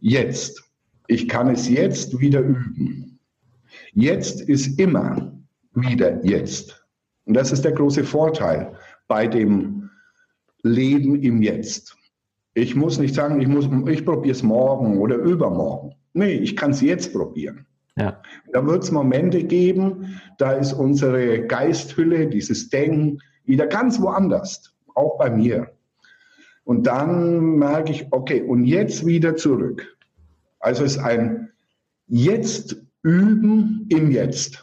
jetzt, 0.00 0.64
ich 1.08 1.28
kann 1.28 1.50
es 1.50 1.68
jetzt 1.68 2.18
wieder 2.18 2.40
üben. 2.40 3.18
Jetzt 3.92 4.40
ist 4.40 4.78
immer 4.78 5.30
wieder 5.74 6.24
jetzt. 6.24 6.86
Und 7.26 7.34
das 7.34 7.52
ist 7.52 7.66
der 7.66 7.72
große 7.72 8.02
Vorteil 8.02 8.72
bei 9.08 9.26
dem 9.26 9.90
Leben 10.62 11.22
im 11.22 11.42
Jetzt. 11.42 11.94
Ich 12.54 12.74
muss 12.74 12.98
nicht 12.98 13.14
sagen, 13.14 13.42
ich, 13.42 13.92
ich 13.92 14.04
probiere 14.06 14.32
es 14.32 14.42
morgen 14.42 14.98
oder 14.98 15.16
übermorgen. 15.16 15.94
Nee, 16.14 16.32
ich 16.32 16.56
kann 16.56 16.70
es 16.70 16.80
jetzt 16.80 17.12
probieren. 17.12 17.66
Ja. 17.96 18.22
Da 18.52 18.66
wird 18.66 18.84
es 18.84 18.90
Momente 18.90 19.44
geben, 19.44 20.20
da 20.38 20.52
ist 20.52 20.72
unsere 20.72 21.46
Geisthülle, 21.46 22.26
dieses 22.26 22.70
Denken 22.70 23.18
wieder 23.44 23.66
ganz 23.66 24.00
woanders, 24.00 24.74
auch 24.94 25.18
bei 25.18 25.30
mir. 25.30 25.72
Und 26.64 26.86
dann 26.86 27.56
merke 27.56 27.92
ich, 27.92 28.06
okay, 28.12 28.40
und 28.42 28.64
jetzt 28.64 29.04
wieder 29.04 29.36
zurück. 29.36 29.96
Also 30.60 30.84
es 30.84 30.96
ist 30.96 31.02
ein 31.02 31.50
Jetzt 32.06 32.76
üben 33.02 33.86
im 33.90 34.10
Jetzt. 34.10 34.62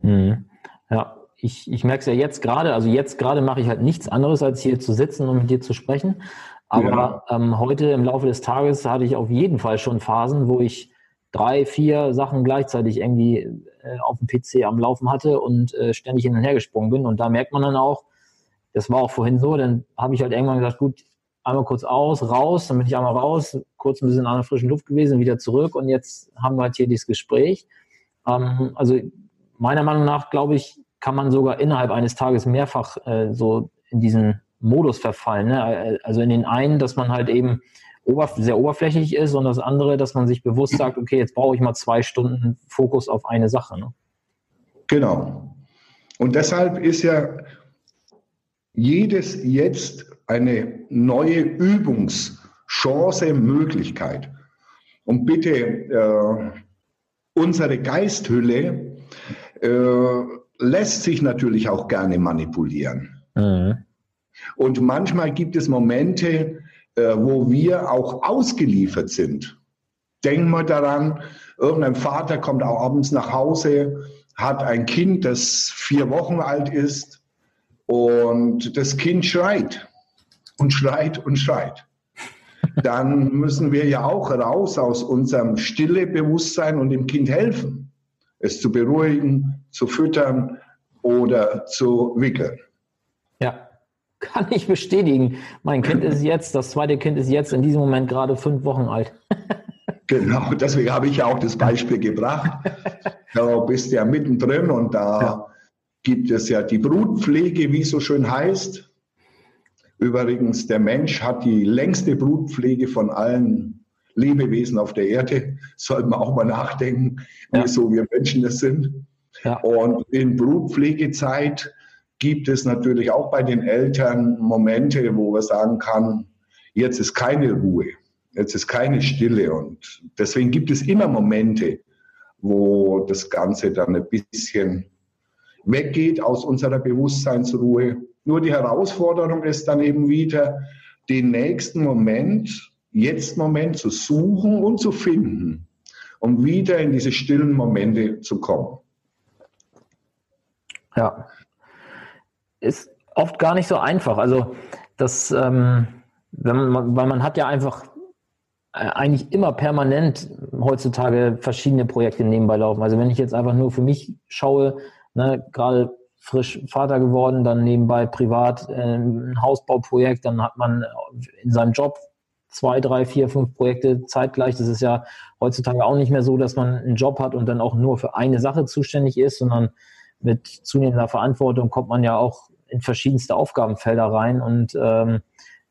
Mhm. 0.00 0.46
Ja, 0.90 1.16
ich, 1.36 1.70
ich 1.70 1.84
merke 1.84 2.00
es 2.00 2.06
ja 2.06 2.12
jetzt 2.12 2.40
gerade, 2.40 2.72
also 2.72 2.88
jetzt 2.88 3.18
gerade 3.18 3.42
mache 3.42 3.60
ich 3.60 3.68
halt 3.68 3.82
nichts 3.82 4.08
anderes, 4.08 4.42
als 4.42 4.60
hier 4.60 4.78
zu 4.78 4.92
sitzen 4.92 5.28
und 5.28 5.38
mit 5.38 5.50
dir 5.50 5.60
zu 5.60 5.72
sprechen. 5.72 6.22
Aber 6.68 7.24
ja. 7.28 7.36
ähm, 7.36 7.58
heute 7.58 7.90
im 7.90 8.04
Laufe 8.04 8.26
des 8.26 8.40
Tages 8.40 8.86
hatte 8.86 9.04
ich 9.04 9.16
auf 9.16 9.28
jeden 9.28 9.58
Fall 9.58 9.78
schon 9.78 9.98
Phasen, 9.98 10.46
wo 10.46 10.60
ich 10.60 10.91
drei, 11.32 11.64
vier 11.64 12.14
Sachen 12.14 12.44
gleichzeitig 12.44 12.98
irgendwie 12.98 13.38
äh, 13.38 13.98
auf 14.04 14.18
dem 14.18 14.26
PC 14.26 14.64
am 14.64 14.78
Laufen 14.78 15.10
hatte 15.10 15.40
und 15.40 15.74
äh, 15.74 15.94
ständig 15.94 16.24
hin 16.24 16.36
und 16.36 16.42
her 16.42 16.54
gesprungen 16.54 16.90
bin. 16.90 17.06
Und 17.06 17.18
da 17.18 17.28
merkt 17.28 17.52
man 17.52 17.62
dann 17.62 17.76
auch, 17.76 18.04
das 18.74 18.90
war 18.90 19.02
auch 19.02 19.10
vorhin 19.10 19.38
so, 19.38 19.56
dann 19.56 19.84
habe 19.96 20.14
ich 20.14 20.22
halt 20.22 20.32
irgendwann 20.32 20.58
gesagt, 20.58 20.78
gut, 20.78 21.04
einmal 21.44 21.64
kurz 21.64 21.84
aus, 21.84 22.22
raus, 22.22 22.68
dann 22.68 22.78
bin 22.78 22.86
ich 22.86 22.96
einmal 22.96 23.16
raus, 23.16 23.58
kurz 23.76 24.00
ein 24.02 24.08
bisschen 24.08 24.26
an 24.26 24.36
der 24.36 24.44
frischen 24.44 24.68
Luft 24.68 24.86
gewesen, 24.86 25.18
wieder 25.18 25.38
zurück 25.38 25.74
und 25.74 25.88
jetzt 25.88 26.30
haben 26.36 26.56
wir 26.56 26.62
halt 26.62 26.76
hier 26.76 26.86
dieses 26.86 27.06
Gespräch. 27.06 27.66
Ähm, 28.26 28.72
also 28.74 28.98
meiner 29.58 29.82
Meinung 29.82 30.04
nach, 30.04 30.30
glaube 30.30 30.54
ich, 30.54 30.78
kann 31.00 31.14
man 31.14 31.30
sogar 31.30 31.60
innerhalb 31.60 31.90
eines 31.90 32.14
Tages 32.14 32.46
mehrfach 32.46 32.96
äh, 33.06 33.32
so 33.32 33.70
in 33.90 34.00
diesen 34.00 34.40
Modus 34.60 34.98
verfallen. 34.98 35.48
Ne? 35.48 35.98
Also 36.04 36.20
in 36.20 36.30
den 36.30 36.44
einen, 36.44 36.78
dass 36.78 36.94
man 36.94 37.08
halt 37.08 37.28
eben 37.28 37.60
oberf 38.04 38.34
sehr 38.36 38.58
oberflächlich 38.58 39.14
ist 39.16 39.34
und 39.34 39.44
das 39.44 39.58
andere, 39.58 39.96
dass 39.96 40.14
man 40.14 40.26
sich 40.26 40.42
bewusst 40.42 40.76
sagt, 40.76 40.98
okay, 40.98 41.18
jetzt 41.18 41.34
brauche 41.34 41.54
ich 41.54 41.60
mal 41.60 41.74
zwei 41.74 42.02
Stunden 42.02 42.58
Fokus 42.68 43.08
auf 43.08 43.24
eine 43.26 43.48
Sache. 43.48 43.78
Ne? 43.78 43.92
Genau. 44.88 45.54
Und 46.18 46.34
deshalb 46.34 46.78
ist 46.78 47.02
ja 47.02 47.38
jedes 48.74 49.42
jetzt 49.44 50.06
eine 50.26 50.80
neue 50.88 51.40
Übungschance, 51.40 53.34
Möglichkeit. 53.34 54.30
Und 55.04 55.26
bitte, 55.26 55.50
äh, 55.50 56.50
unsere 57.34 57.78
Geisthülle 57.78 58.96
äh, 59.60 60.22
lässt 60.58 61.02
sich 61.02 61.22
natürlich 61.22 61.68
auch 61.68 61.88
gerne 61.88 62.18
manipulieren. 62.18 63.22
Mhm. 63.34 63.78
Und 64.56 64.80
manchmal 64.80 65.32
gibt 65.32 65.56
es 65.56 65.68
Momente, 65.68 66.61
äh, 66.96 67.16
wo 67.16 67.50
wir 67.50 67.90
auch 67.90 68.22
ausgeliefert 68.22 69.10
sind. 69.10 69.58
Denken 70.24 70.50
wir 70.50 70.62
daran, 70.62 71.22
irgendein 71.58 71.94
Vater 71.94 72.38
kommt 72.38 72.62
auch 72.62 72.80
abends 72.80 73.12
nach 73.12 73.32
Hause, 73.32 74.04
hat 74.36 74.62
ein 74.62 74.86
Kind, 74.86 75.24
das 75.24 75.72
vier 75.74 76.10
Wochen 76.10 76.40
alt 76.40 76.68
ist 76.68 77.22
und 77.86 78.76
das 78.76 78.96
Kind 78.96 79.24
schreit 79.24 79.88
und 80.58 80.72
schreit 80.72 81.24
und 81.24 81.36
schreit. 81.36 81.86
Dann 82.82 83.32
müssen 83.32 83.72
wir 83.72 83.86
ja 83.86 84.04
auch 84.04 84.30
raus 84.30 84.78
aus 84.78 85.02
unserem 85.02 85.56
stille 85.56 86.06
Bewusstsein 86.06 86.78
und 86.78 86.90
dem 86.90 87.06
Kind 87.06 87.28
helfen, 87.28 87.90
es 88.38 88.60
zu 88.60 88.70
beruhigen, 88.70 89.64
zu 89.70 89.86
füttern 89.86 90.58
oder 91.02 91.66
zu 91.66 92.14
wickeln. 92.16 92.58
Kann 94.22 94.46
ich 94.50 94.68
bestätigen. 94.68 95.36
Mein 95.64 95.82
Kind 95.82 96.02
ist 96.04 96.22
jetzt, 96.22 96.54
das 96.54 96.70
zweite 96.70 96.96
Kind 96.96 97.18
ist 97.18 97.28
jetzt 97.28 97.52
in 97.52 97.60
diesem 97.60 97.80
Moment 97.80 98.08
gerade 98.08 98.36
fünf 98.36 98.64
Wochen 98.64 98.82
alt. 98.82 99.12
genau, 100.06 100.54
deswegen 100.54 100.90
habe 100.90 101.08
ich 101.08 101.18
ja 101.18 101.26
auch 101.26 101.38
das 101.38 101.58
Beispiel 101.58 101.98
gebracht. 101.98 102.50
Da 103.34 103.60
bist 103.60 103.90
du 103.90 103.96
ja 103.96 104.04
mittendrin 104.04 104.70
und 104.70 104.92
da 104.92 105.20
ja. 105.22 105.46
gibt 106.02 106.30
es 106.30 106.50
ja 106.50 106.60
die 106.60 106.76
Brutpflege, 106.76 107.72
wie 107.72 107.80
es 107.80 107.88
so 107.88 107.98
schön 107.98 108.30
heißt. 108.30 108.92
Übrigens, 109.98 110.66
der 110.66 110.78
Mensch 110.78 111.22
hat 111.22 111.42
die 111.42 111.64
längste 111.64 112.14
Brutpflege 112.14 112.88
von 112.88 113.08
allen 113.08 113.86
Lebewesen 114.16 114.78
auf 114.78 114.92
der 114.92 115.08
Erde. 115.08 115.56
Sollte 115.78 116.08
man 116.08 116.20
auch 116.20 116.36
mal 116.36 116.44
nachdenken, 116.44 117.16
ja. 117.54 117.64
wieso 117.64 117.90
wir 117.90 118.06
Menschen 118.10 118.42
das 118.42 118.58
sind. 118.58 119.06
Ja. 119.44 119.60
Und 119.60 120.04
in 120.10 120.36
Blutpflegezeit 120.36 121.72
gibt 122.22 122.46
es 122.46 122.64
natürlich 122.64 123.10
auch 123.10 123.32
bei 123.32 123.42
den 123.42 123.64
Eltern 123.66 124.38
Momente, 124.38 125.12
wo 125.16 125.32
man 125.32 125.42
sagen 125.42 125.80
kann, 125.80 126.24
jetzt 126.72 127.00
ist 127.00 127.14
keine 127.14 127.52
Ruhe, 127.52 127.86
jetzt 128.30 128.54
ist 128.54 128.68
keine 128.68 129.02
Stille. 129.02 129.52
Und 129.52 130.04
deswegen 130.16 130.52
gibt 130.52 130.70
es 130.70 130.82
immer 130.82 131.08
Momente, 131.08 131.80
wo 132.40 133.00
das 133.06 133.28
Ganze 133.28 133.72
dann 133.72 133.96
ein 133.96 134.06
bisschen 134.08 134.84
weggeht 135.64 136.22
aus 136.22 136.44
unserer 136.44 136.78
Bewusstseinsruhe. 136.78 137.96
Nur 138.24 138.40
die 138.40 138.52
Herausforderung 138.52 139.42
ist 139.42 139.66
dann 139.66 139.80
eben 139.80 140.06
wieder, 140.08 140.60
den 141.08 141.32
nächsten 141.32 141.82
Moment, 141.82 142.72
jetzt 142.92 143.36
Moment 143.36 143.78
zu 143.78 143.90
suchen 143.90 144.62
und 144.62 144.78
zu 144.78 144.92
finden, 144.92 145.66
um 146.20 146.44
wieder 146.44 146.78
in 146.78 146.92
diese 146.92 147.10
stillen 147.10 147.50
Momente 147.50 148.20
zu 148.20 148.38
kommen. 148.38 148.78
Ja. 150.94 151.26
Ist 152.62 152.90
oft 153.16 153.38
gar 153.38 153.54
nicht 153.54 153.66
so 153.66 153.76
einfach. 153.76 154.18
Also 154.18 154.54
das, 154.96 155.32
ähm, 155.32 155.88
man, 156.30 156.96
weil 156.96 157.06
man 157.06 157.22
hat 157.22 157.36
ja 157.36 157.46
einfach 157.46 157.84
äh, 158.72 158.86
eigentlich 158.86 159.32
immer 159.32 159.52
permanent 159.52 160.30
heutzutage 160.52 161.38
verschiedene 161.40 161.84
Projekte 161.84 162.24
nebenbei 162.24 162.56
laufen. 162.56 162.82
Also 162.82 162.98
wenn 162.98 163.10
ich 163.10 163.18
jetzt 163.18 163.34
einfach 163.34 163.54
nur 163.54 163.72
für 163.72 163.82
mich 163.82 164.14
schaue, 164.28 164.76
ne, 165.14 165.44
gerade 165.52 165.90
frisch 166.16 166.60
Vater 166.70 167.00
geworden, 167.00 167.42
dann 167.42 167.64
nebenbei 167.64 168.06
privat 168.06 168.68
äh, 168.68 168.74
ein 168.74 169.42
Hausbauprojekt, 169.42 170.24
dann 170.24 170.40
hat 170.40 170.56
man 170.56 170.84
in 171.42 171.50
seinem 171.50 171.72
Job 171.72 171.98
zwei, 172.48 172.80
drei, 172.80 173.04
vier, 173.04 173.28
fünf 173.28 173.54
Projekte 173.56 174.06
zeitgleich. 174.06 174.56
Das 174.56 174.68
ist 174.68 174.80
ja 174.80 175.04
heutzutage 175.40 175.84
auch 175.84 175.96
nicht 175.96 176.12
mehr 176.12 176.22
so, 176.22 176.36
dass 176.36 176.54
man 176.54 176.76
einen 176.76 176.94
Job 176.94 177.18
hat 177.18 177.34
und 177.34 177.46
dann 177.46 177.60
auch 177.60 177.74
nur 177.74 177.98
für 177.98 178.14
eine 178.14 178.38
Sache 178.38 178.66
zuständig 178.66 179.18
ist, 179.18 179.38
sondern 179.38 179.70
mit 180.20 180.46
zunehmender 180.46 181.08
Verantwortung 181.08 181.70
kommt 181.70 181.88
man 181.88 182.04
ja 182.04 182.16
auch 182.16 182.51
in 182.72 182.80
verschiedenste 182.80 183.36
Aufgabenfelder 183.36 184.06
rein. 184.06 184.40
Und 184.40 184.74
ähm, 184.74 185.20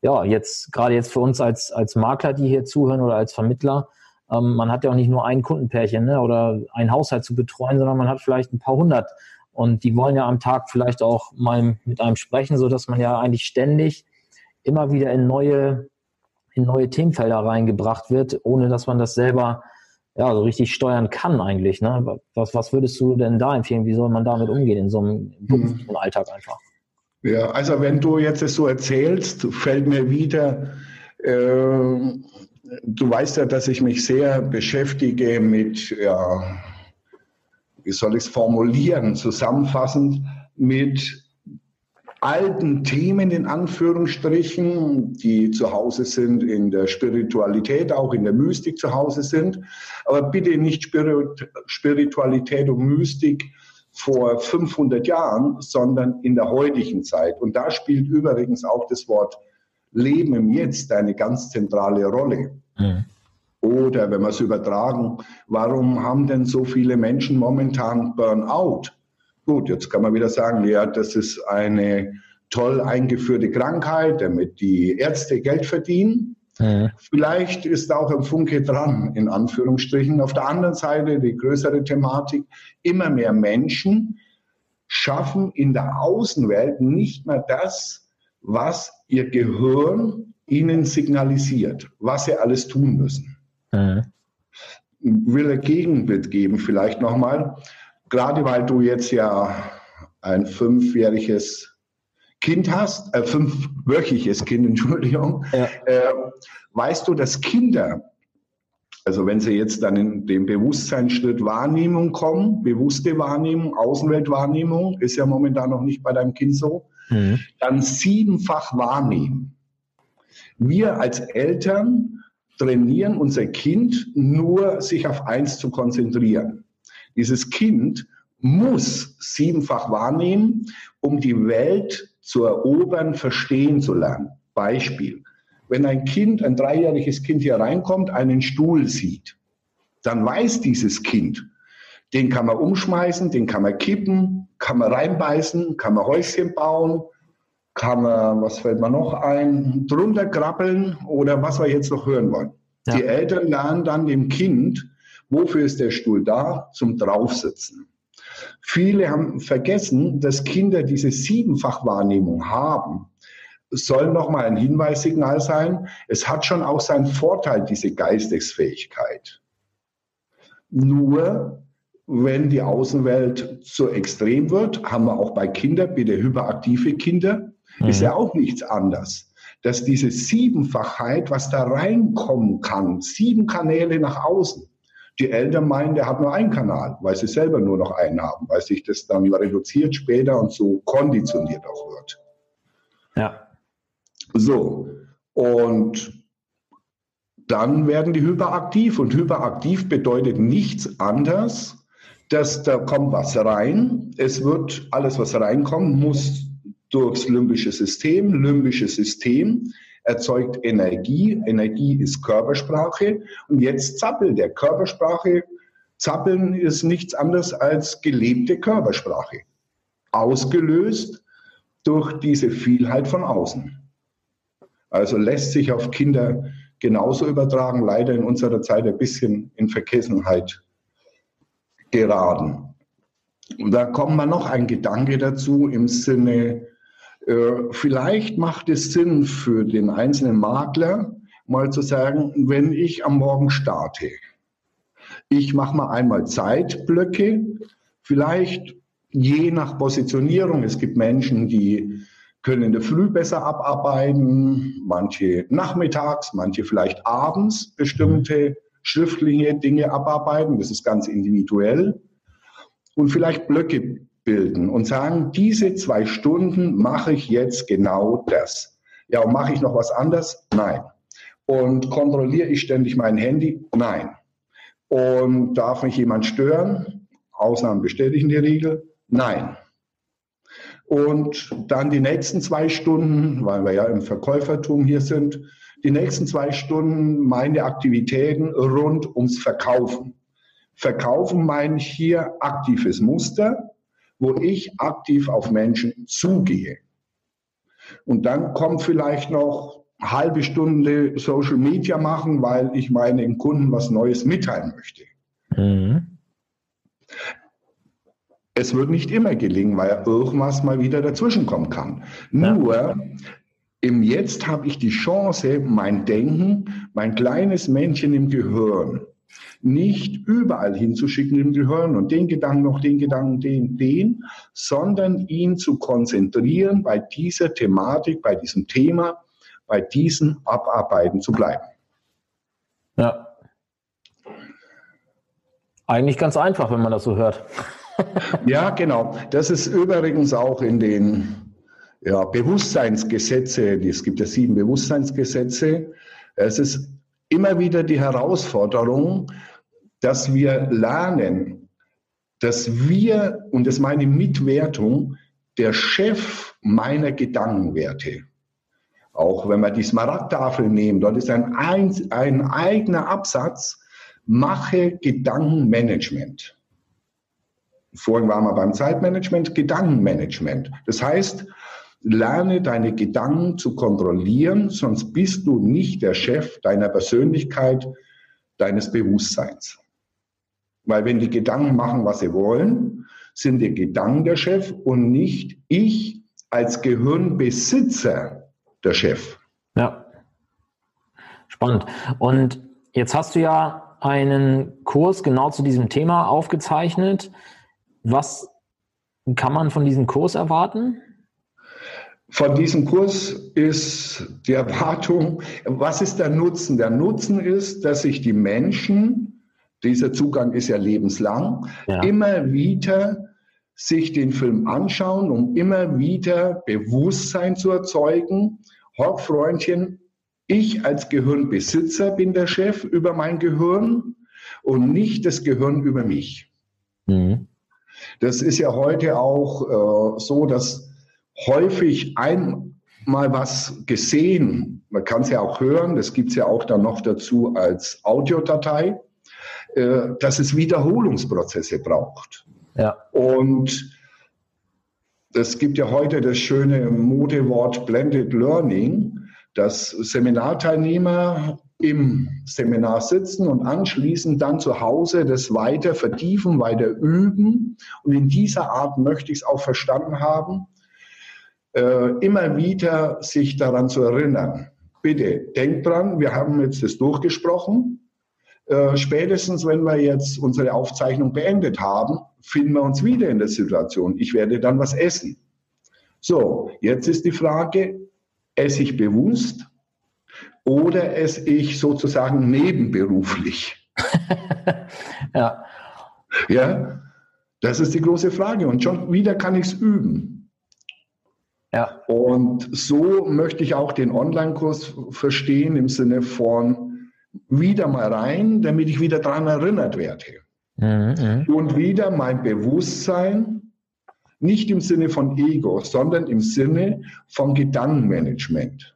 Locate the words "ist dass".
407.38-408.02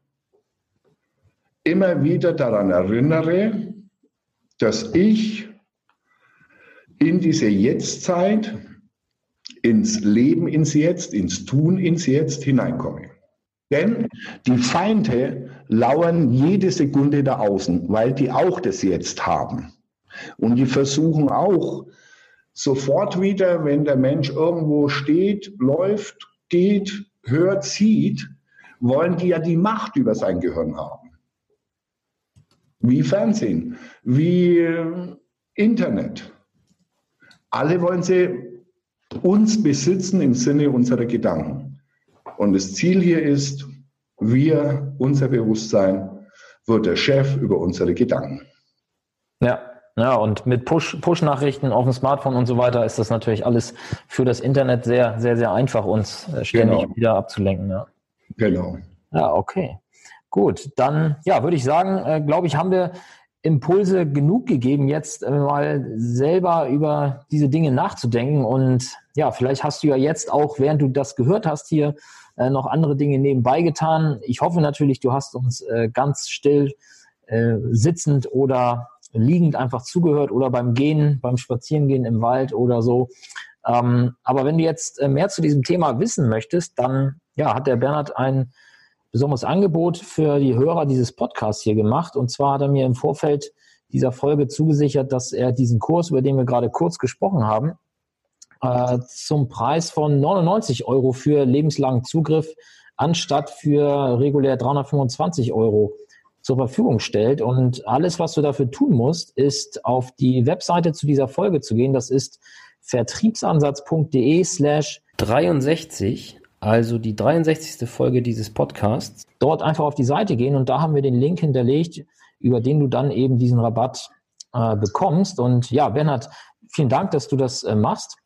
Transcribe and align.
immer 1.66 2.04
wieder 2.04 2.32
daran 2.32 2.70
erinnere, 2.70 3.74
dass 4.58 4.94
ich 4.94 5.48
in 6.98 7.20
diese 7.20 7.48
Jetztzeit, 7.48 8.56
ins 9.66 10.00
Leben 10.00 10.48
ins 10.48 10.74
Jetzt, 10.74 11.12
ins 11.12 11.44
Tun 11.44 11.78
ins 11.78 12.06
Jetzt 12.06 12.44
hineinkomme. 12.44 13.10
Denn 13.70 14.08
die 14.46 14.58
Feinde 14.58 15.50
lauern 15.68 16.30
jede 16.32 16.70
Sekunde 16.70 17.24
da 17.24 17.38
außen, 17.38 17.88
weil 17.88 18.12
die 18.12 18.30
auch 18.30 18.60
das 18.60 18.82
Jetzt 18.82 19.26
haben. 19.26 19.72
Und 20.38 20.56
die 20.56 20.66
versuchen 20.66 21.28
auch 21.28 21.86
sofort 22.52 23.20
wieder, 23.20 23.64
wenn 23.64 23.84
der 23.84 23.96
Mensch 23.96 24.30
irgendwo 24.30 24.88
steht, 24.88 25.52
läuft, 25.58 26.28
geht, 26.48 27.04
hört, 27.24 27.64
sieht, 27.64 28.28
wollen 28.78 29.16
die 29.16 29.28
ja 29.28 29.40
die 29.40 29.56
Macht 29.56 29.96
über 29.96 30.14
sein 30.14 30.40
Gehirn 30.40 30.76
haben 30.76 31.06
wie 32.80 33.02
Fernsehen, 33.02 33.78
wie 34.02 34.58
äh, 34.58 35.16
Internet. 35.54 36.32
Alle 37.50 37.80
wollen 37.80 38.02
sie 38.02 38.55
uns 39.22 39.62
besitzen 39.62 40.20
im 40.20 40.34
Sinne 40.34 40.70
unserer 40.70 41.06
Gedanken. 41.06 41.80
Und 42.38 42.52
das 42.52 42.74
Ziel 42.74 43.00
hier 43.00 43.22
ist, 43.22 43.66
wir, 44.18 44.94
unser 44.98 45.28
Bewusstsein, 45.28 46.26
wird 46.66 46.86
der 46.86 46.96
Chef 46.96 47.36
über 47.36 47.58
unsere 47.58 47.94
Gedanken. 47.94 48.42
Ja, 49.40 49.60
ja, 49.98 50.14
und 50.14 50.44
mit 50.44 50.66
Push, 50.66 50.98
Push-Nachrichten 51.00 51.72
auf 51.72 51.84
dem 51.84 51.92
Smartphone 51.92 52.36
und 52.36 52.46
so 52.46 52.58
weiter 52.58 52.84
ist 52.84 52.98
das 52.98 53.08
natürlich 53.08 53.46
alles 53.46 53.72
für 54.08 54.24
das 54.26 54.40
Internet 54.40 54.84
sehr, 54.84 55.18
sehr, 55.18 55.36
sehr 55.36 55.52
einfach, 55.52 55.86
uns 55.86 56.28
äh, 56.34 56.44
ständig 56.44 56.80
genau. 56.80 56.96
wieder 56.96 57.14
abzulenken. 57.14 57.70
Ja. 57.70 57.86
Genau. 58.36 58.78
Ja, 59.12 59.32
okay. 59.32 59.78
Gut, 60.28 60.70
dann 60.76 61.16
ja, 61.24 61.42
würde 61.42 61.56
ich 61.56 61.64
sagen, 61.64 61.98
äh, 62.04 62.20
glaube 62.20 62.46
ich, 62.46 62.56
haben 62.56 62.70
wir 62.70 62.92
Impulse 63.46 64.06
genug 64.06 64.46
gegeben, 64.46 64.88
jetzt 64.88 65.22
äh, 65.22 65.30
mal 65.30 65.86
selber 65.96 66.68
über 66.68 67.24
diese 67.30 67.48
Dinge 67.48 67.70
nachzudenken. 67.70 68.44
Und 68.44 68.92
ja, 69.14 69.30
vielleicht 69.30 69.62
hast 69.62 69.82
du 69.82 69.86
ja 69.86 69.96
jetzt 69.96 70.32
auch, 70.32 70.58
während 70.58 70.82
du 70.82 70.88
das 70.88 71.14
gehört 71.14 71.46
hast, 71.46 71.68
hier 71.68 71.94
äh, 72.36 72.50
noch 72.50 72.66
andere 72.66 72.96
Dinge 72.96 73.18
nebenbei 73.18 73.62
getan. 73.62 74.18
Ich 74.22 74.40
hoffe 74.40 74.60
natürlich, 74.60 75.00
du 75.00 75.12
hast 75.12 75.34
uns 75.36 75.60
äh, 75.60 75.88
ganz 75.92 76.28
still 76.28 76.74
äh, 77.26 77.54
sitzend 77.70 78.28
oder 78.32 78.88
liegend 79.12 79.54
einfach 79.54 79.82
zugehört 79.82 80.32
oder 80.32 80.50
beim 80.50 80.74
Gehen, 80.74 81.20
beim 81.22 81.36
Spazierengehen 81.36 82.04
im 82.04 82.20
Wald 82.20 82.52
oder 82.52 82.82
so. 82.82 83.08
Ähm, 83.64 84.16
aber 84.24 84.44
wenn 84.44 84.58
du 84.58 84.64
jetzt 84.64 85.00
äh, 85.00 85.08
mehr 85.08 85.28
zu 85.28 85.40
diesem 85.40 85.62
Thema 85.62 85.98
wissen 86.00 86.28
möchtest, 86.28 86.78
dann 86.78 87.20
ja, 87.36 87.54
hat 87.54 87.68
der 87.68 87.76
Bernhard 87.76 88.16
ein 88.16 88.52
besonderes 89.16 89.44
Angebot 89.44 89.96
für 89.96 90.38
die 90.38 90.54
Hörer 90.54 90.84
dieses 90.84 91.10
Podcasts 91.10 91.62
hier 91.62 91.74
gemacht. 91.74 92.16
Und 92.16 92.30
zwar 92.30 92.54
hat 92.54 92.60
er 92.60 92.68
mir 92.68 92.84
im 92.84 92.94
Vorfeld 92.94 93.50
dieser 93.90 94.12
Folge 94.12 94.46
zugesichert, 94.46 95.10
dass 95.10 95.32
er 95.32 95.52
diesen 95.52 95.78
Kurs, 95.78 96.10
über 96.10 96.20
den 96.20 96.36
wir 96.36 96.44
gerade 96.44 96.68
kurz 96.68 96.98
gesprochen 96.98 97.46
haben, 97.46 97.72
äh, 98.60 98.98
zum 99.08 99.48
Preis 99.48 99.90
von 99.90 100.20
99 100.20 100.86
Euro 100.86 101.12
für 101.12 101.46
lebenslangen 101.46 102.04
Zugriff 102.04 102.52
anstatt 102.98 103.48
für 103.48 104.20
regulär 104.20 104.58
325 104.58 105.54
Euro 105.54 105.94
zur 106.42 106.56
Verfügung 106.56 106.98
stellt. 106.98 107.40
Und 107.40 107.88
alles, 107.88 108.18
was 108.18 108.34
du 108.34 108.42
dafür 108.42 108.70
tun 108.70 108.92
musst, 108.92 109.30
ist 109.30 109.82
auf 109.86 110.12
die 110.16 110.44
Webseite 110.44 110.92
zu 110.92 111.06
dieser 111.06 111.28
Folge 111.28 111.62
zu 111.62 111.74
gehen. 111.74 111.94
Das 111.94 112.10
ist 112.10 112.38
vertriebsansatz.de 112.82 114.44
slash 114.44 115.00
63 115.16 116.38
also 116.66 116.98
die 116.98 117.14
63. 117.14 117.88
Folge 117.88 118.22
dieses 118.22 118.52
Podcasts. 118.52 119.24
Dort 119.38 119.62
einfach 119.62 119.84
auf 119.84 119.94
die 119.94 120.04
Seite 120.04 120.34
gehen 120.34 120.56
und 120.56 120.68
da 120.68 120.80
haben 120.80 120.96
wir 120.96 121.02
den 121.02 121.14
Link 121.14 121.38
hinterlegt, 121.38 122.04
über 122.40 122.60
den 122.60 122.80
du 122.80 122.88
dann 122.88 123.12
eben 123.12 123.38
diesen 123.38 123.60
Rabatt 123.60 124.10
äh, 124.52 124.74
bekommst. 124.74 125.38
Und 125.38 125.70
ja, 125.70 125.88
Bernhard, 125.88 126.28
vielen 126.68 126.88
Dank, 126.88 127.12
dass 127.12 127.28
du 127.28 127.36
das 127.36 127.62
äh, 127.62 127.76
machst. 127.76 128.16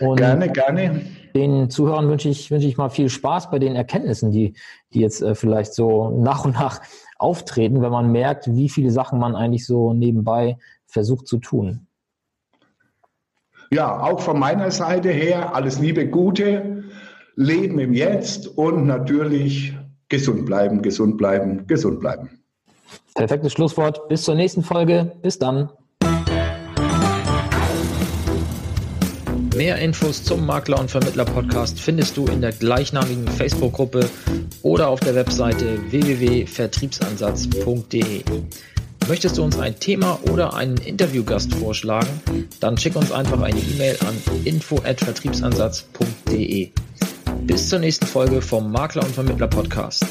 Und 0.00 0.16
gerne, 0.16 0.50
gerne. 0.50 1.02
Den 1.34 1.68
Zuhörern 1.68 2.08
wünsche 2.08 2.30
ich, 2.30 2.50
wünsche 2.50 2.66
ich 2.66 2.78
mal 2.78 2.88
viel 2.88 3.10
Spaß 3.10 3.50
bei 3.50 3.58
den 3.58 3.76
Erkenntnissen, 3.76 4.32
die, 4.32 4.54
die 4.94 5.00
jetzt 5.00 5.20
äh, 5.20 5.34
vielleicht 5.34 5.74
so 5.74 6.08
nach 6.08 6.46
und 6.46 6.54
nach 6.54 6.80
auftreten, 7.18 7.82
wenn 7.82 7.92
man 7.92 8.10
merkt, 8.10 8.46
wie 8.46 8.70
viele 8.70 8.90
Sachen 8.90 9.18
man 9.18 9.36
eigentlich 9.36 9.66
so 9.66 9.92
nebenbei 9.92 10.56
versucht 10.86 11.26
zu 11.26 11.36
tun. 11.36 11.86
Ja, 13.70 14.00
auch 14.00 14.20
von 14.20 14.38
meiner 14.38 14.70
Seite 14.70 15.10
her 15.10 15.54
alles 15.54 15.78
Liebe, 15.78 16.08
Gute. 16.08 16.84
Leben 17.40 17.78
im 17.78 17.94
Jetzt 17.94 18.58
und 18.58 18.86
natürlich 18.86 19.72
gesund 20.08 20.44
bleiben, 20.44 20.82
gesund 20.82 21.16
bleiben, 21.16 21.68
gesund 21.68 22.00
bleiben. 22.00 22.30
Perfektes 23.14 23.52
Schlusswort. 23.52 24.08
Bis 24.08 24.24
zur 24.24 24.34
nächsten 24.34 24.64
Folge. 24.64 25.12
Bis 25.22 25.38
dann. 25.38 25.70
Mehr 29.54 29.78
Infos 29.78 30.24
zum 30.24 30.46
Makler 30.46 30.80
und 30.80 30.90
Vermittler 30.90 31.26
Podcast 31.26 31.78
findest 31.78 32.16
du 32.16 32.26
in 32.26 32.40
der 32.40 32.50
gleichnamigen 32.50 33.28
Facebook-Gruppe 33.28 34.10
oder 34.62 34.88
auf 34.88 34.98
der 34.98 35.14
Webseite 35.14 35.78
www.vertriebsansatz.de. 35.92 38.24
Möchtest 39.06 39.38
du 39.38 39.44
uns 39.44 39.56
ein 39.60 39.78
Thema 39.78 40.18
oder 40.32 40.54
einen 40.54 40.78
Interviewgast 40.78 41.54
vorschlagen? 41.54 42.20
Dann 42.58 42.76
schick 42.76 42.96
uns 42.96 43.12
einfach 43.12 43.40
eine 43.40 43.60
E-Mail 43.60 43.96
an 44.00 44.16
info@vertriebsansatz.de. 44.44 46.72
Bis 47.42 47.68
zur 47.68 47.78
nächsten 47.78 48.06
Folge 48.06 48.42
vom 48.42 48.70
Makler 48.70 49.04
und 49.04 49.14
Vermittler 49.14 49.48
Podcast. 49.48 50.04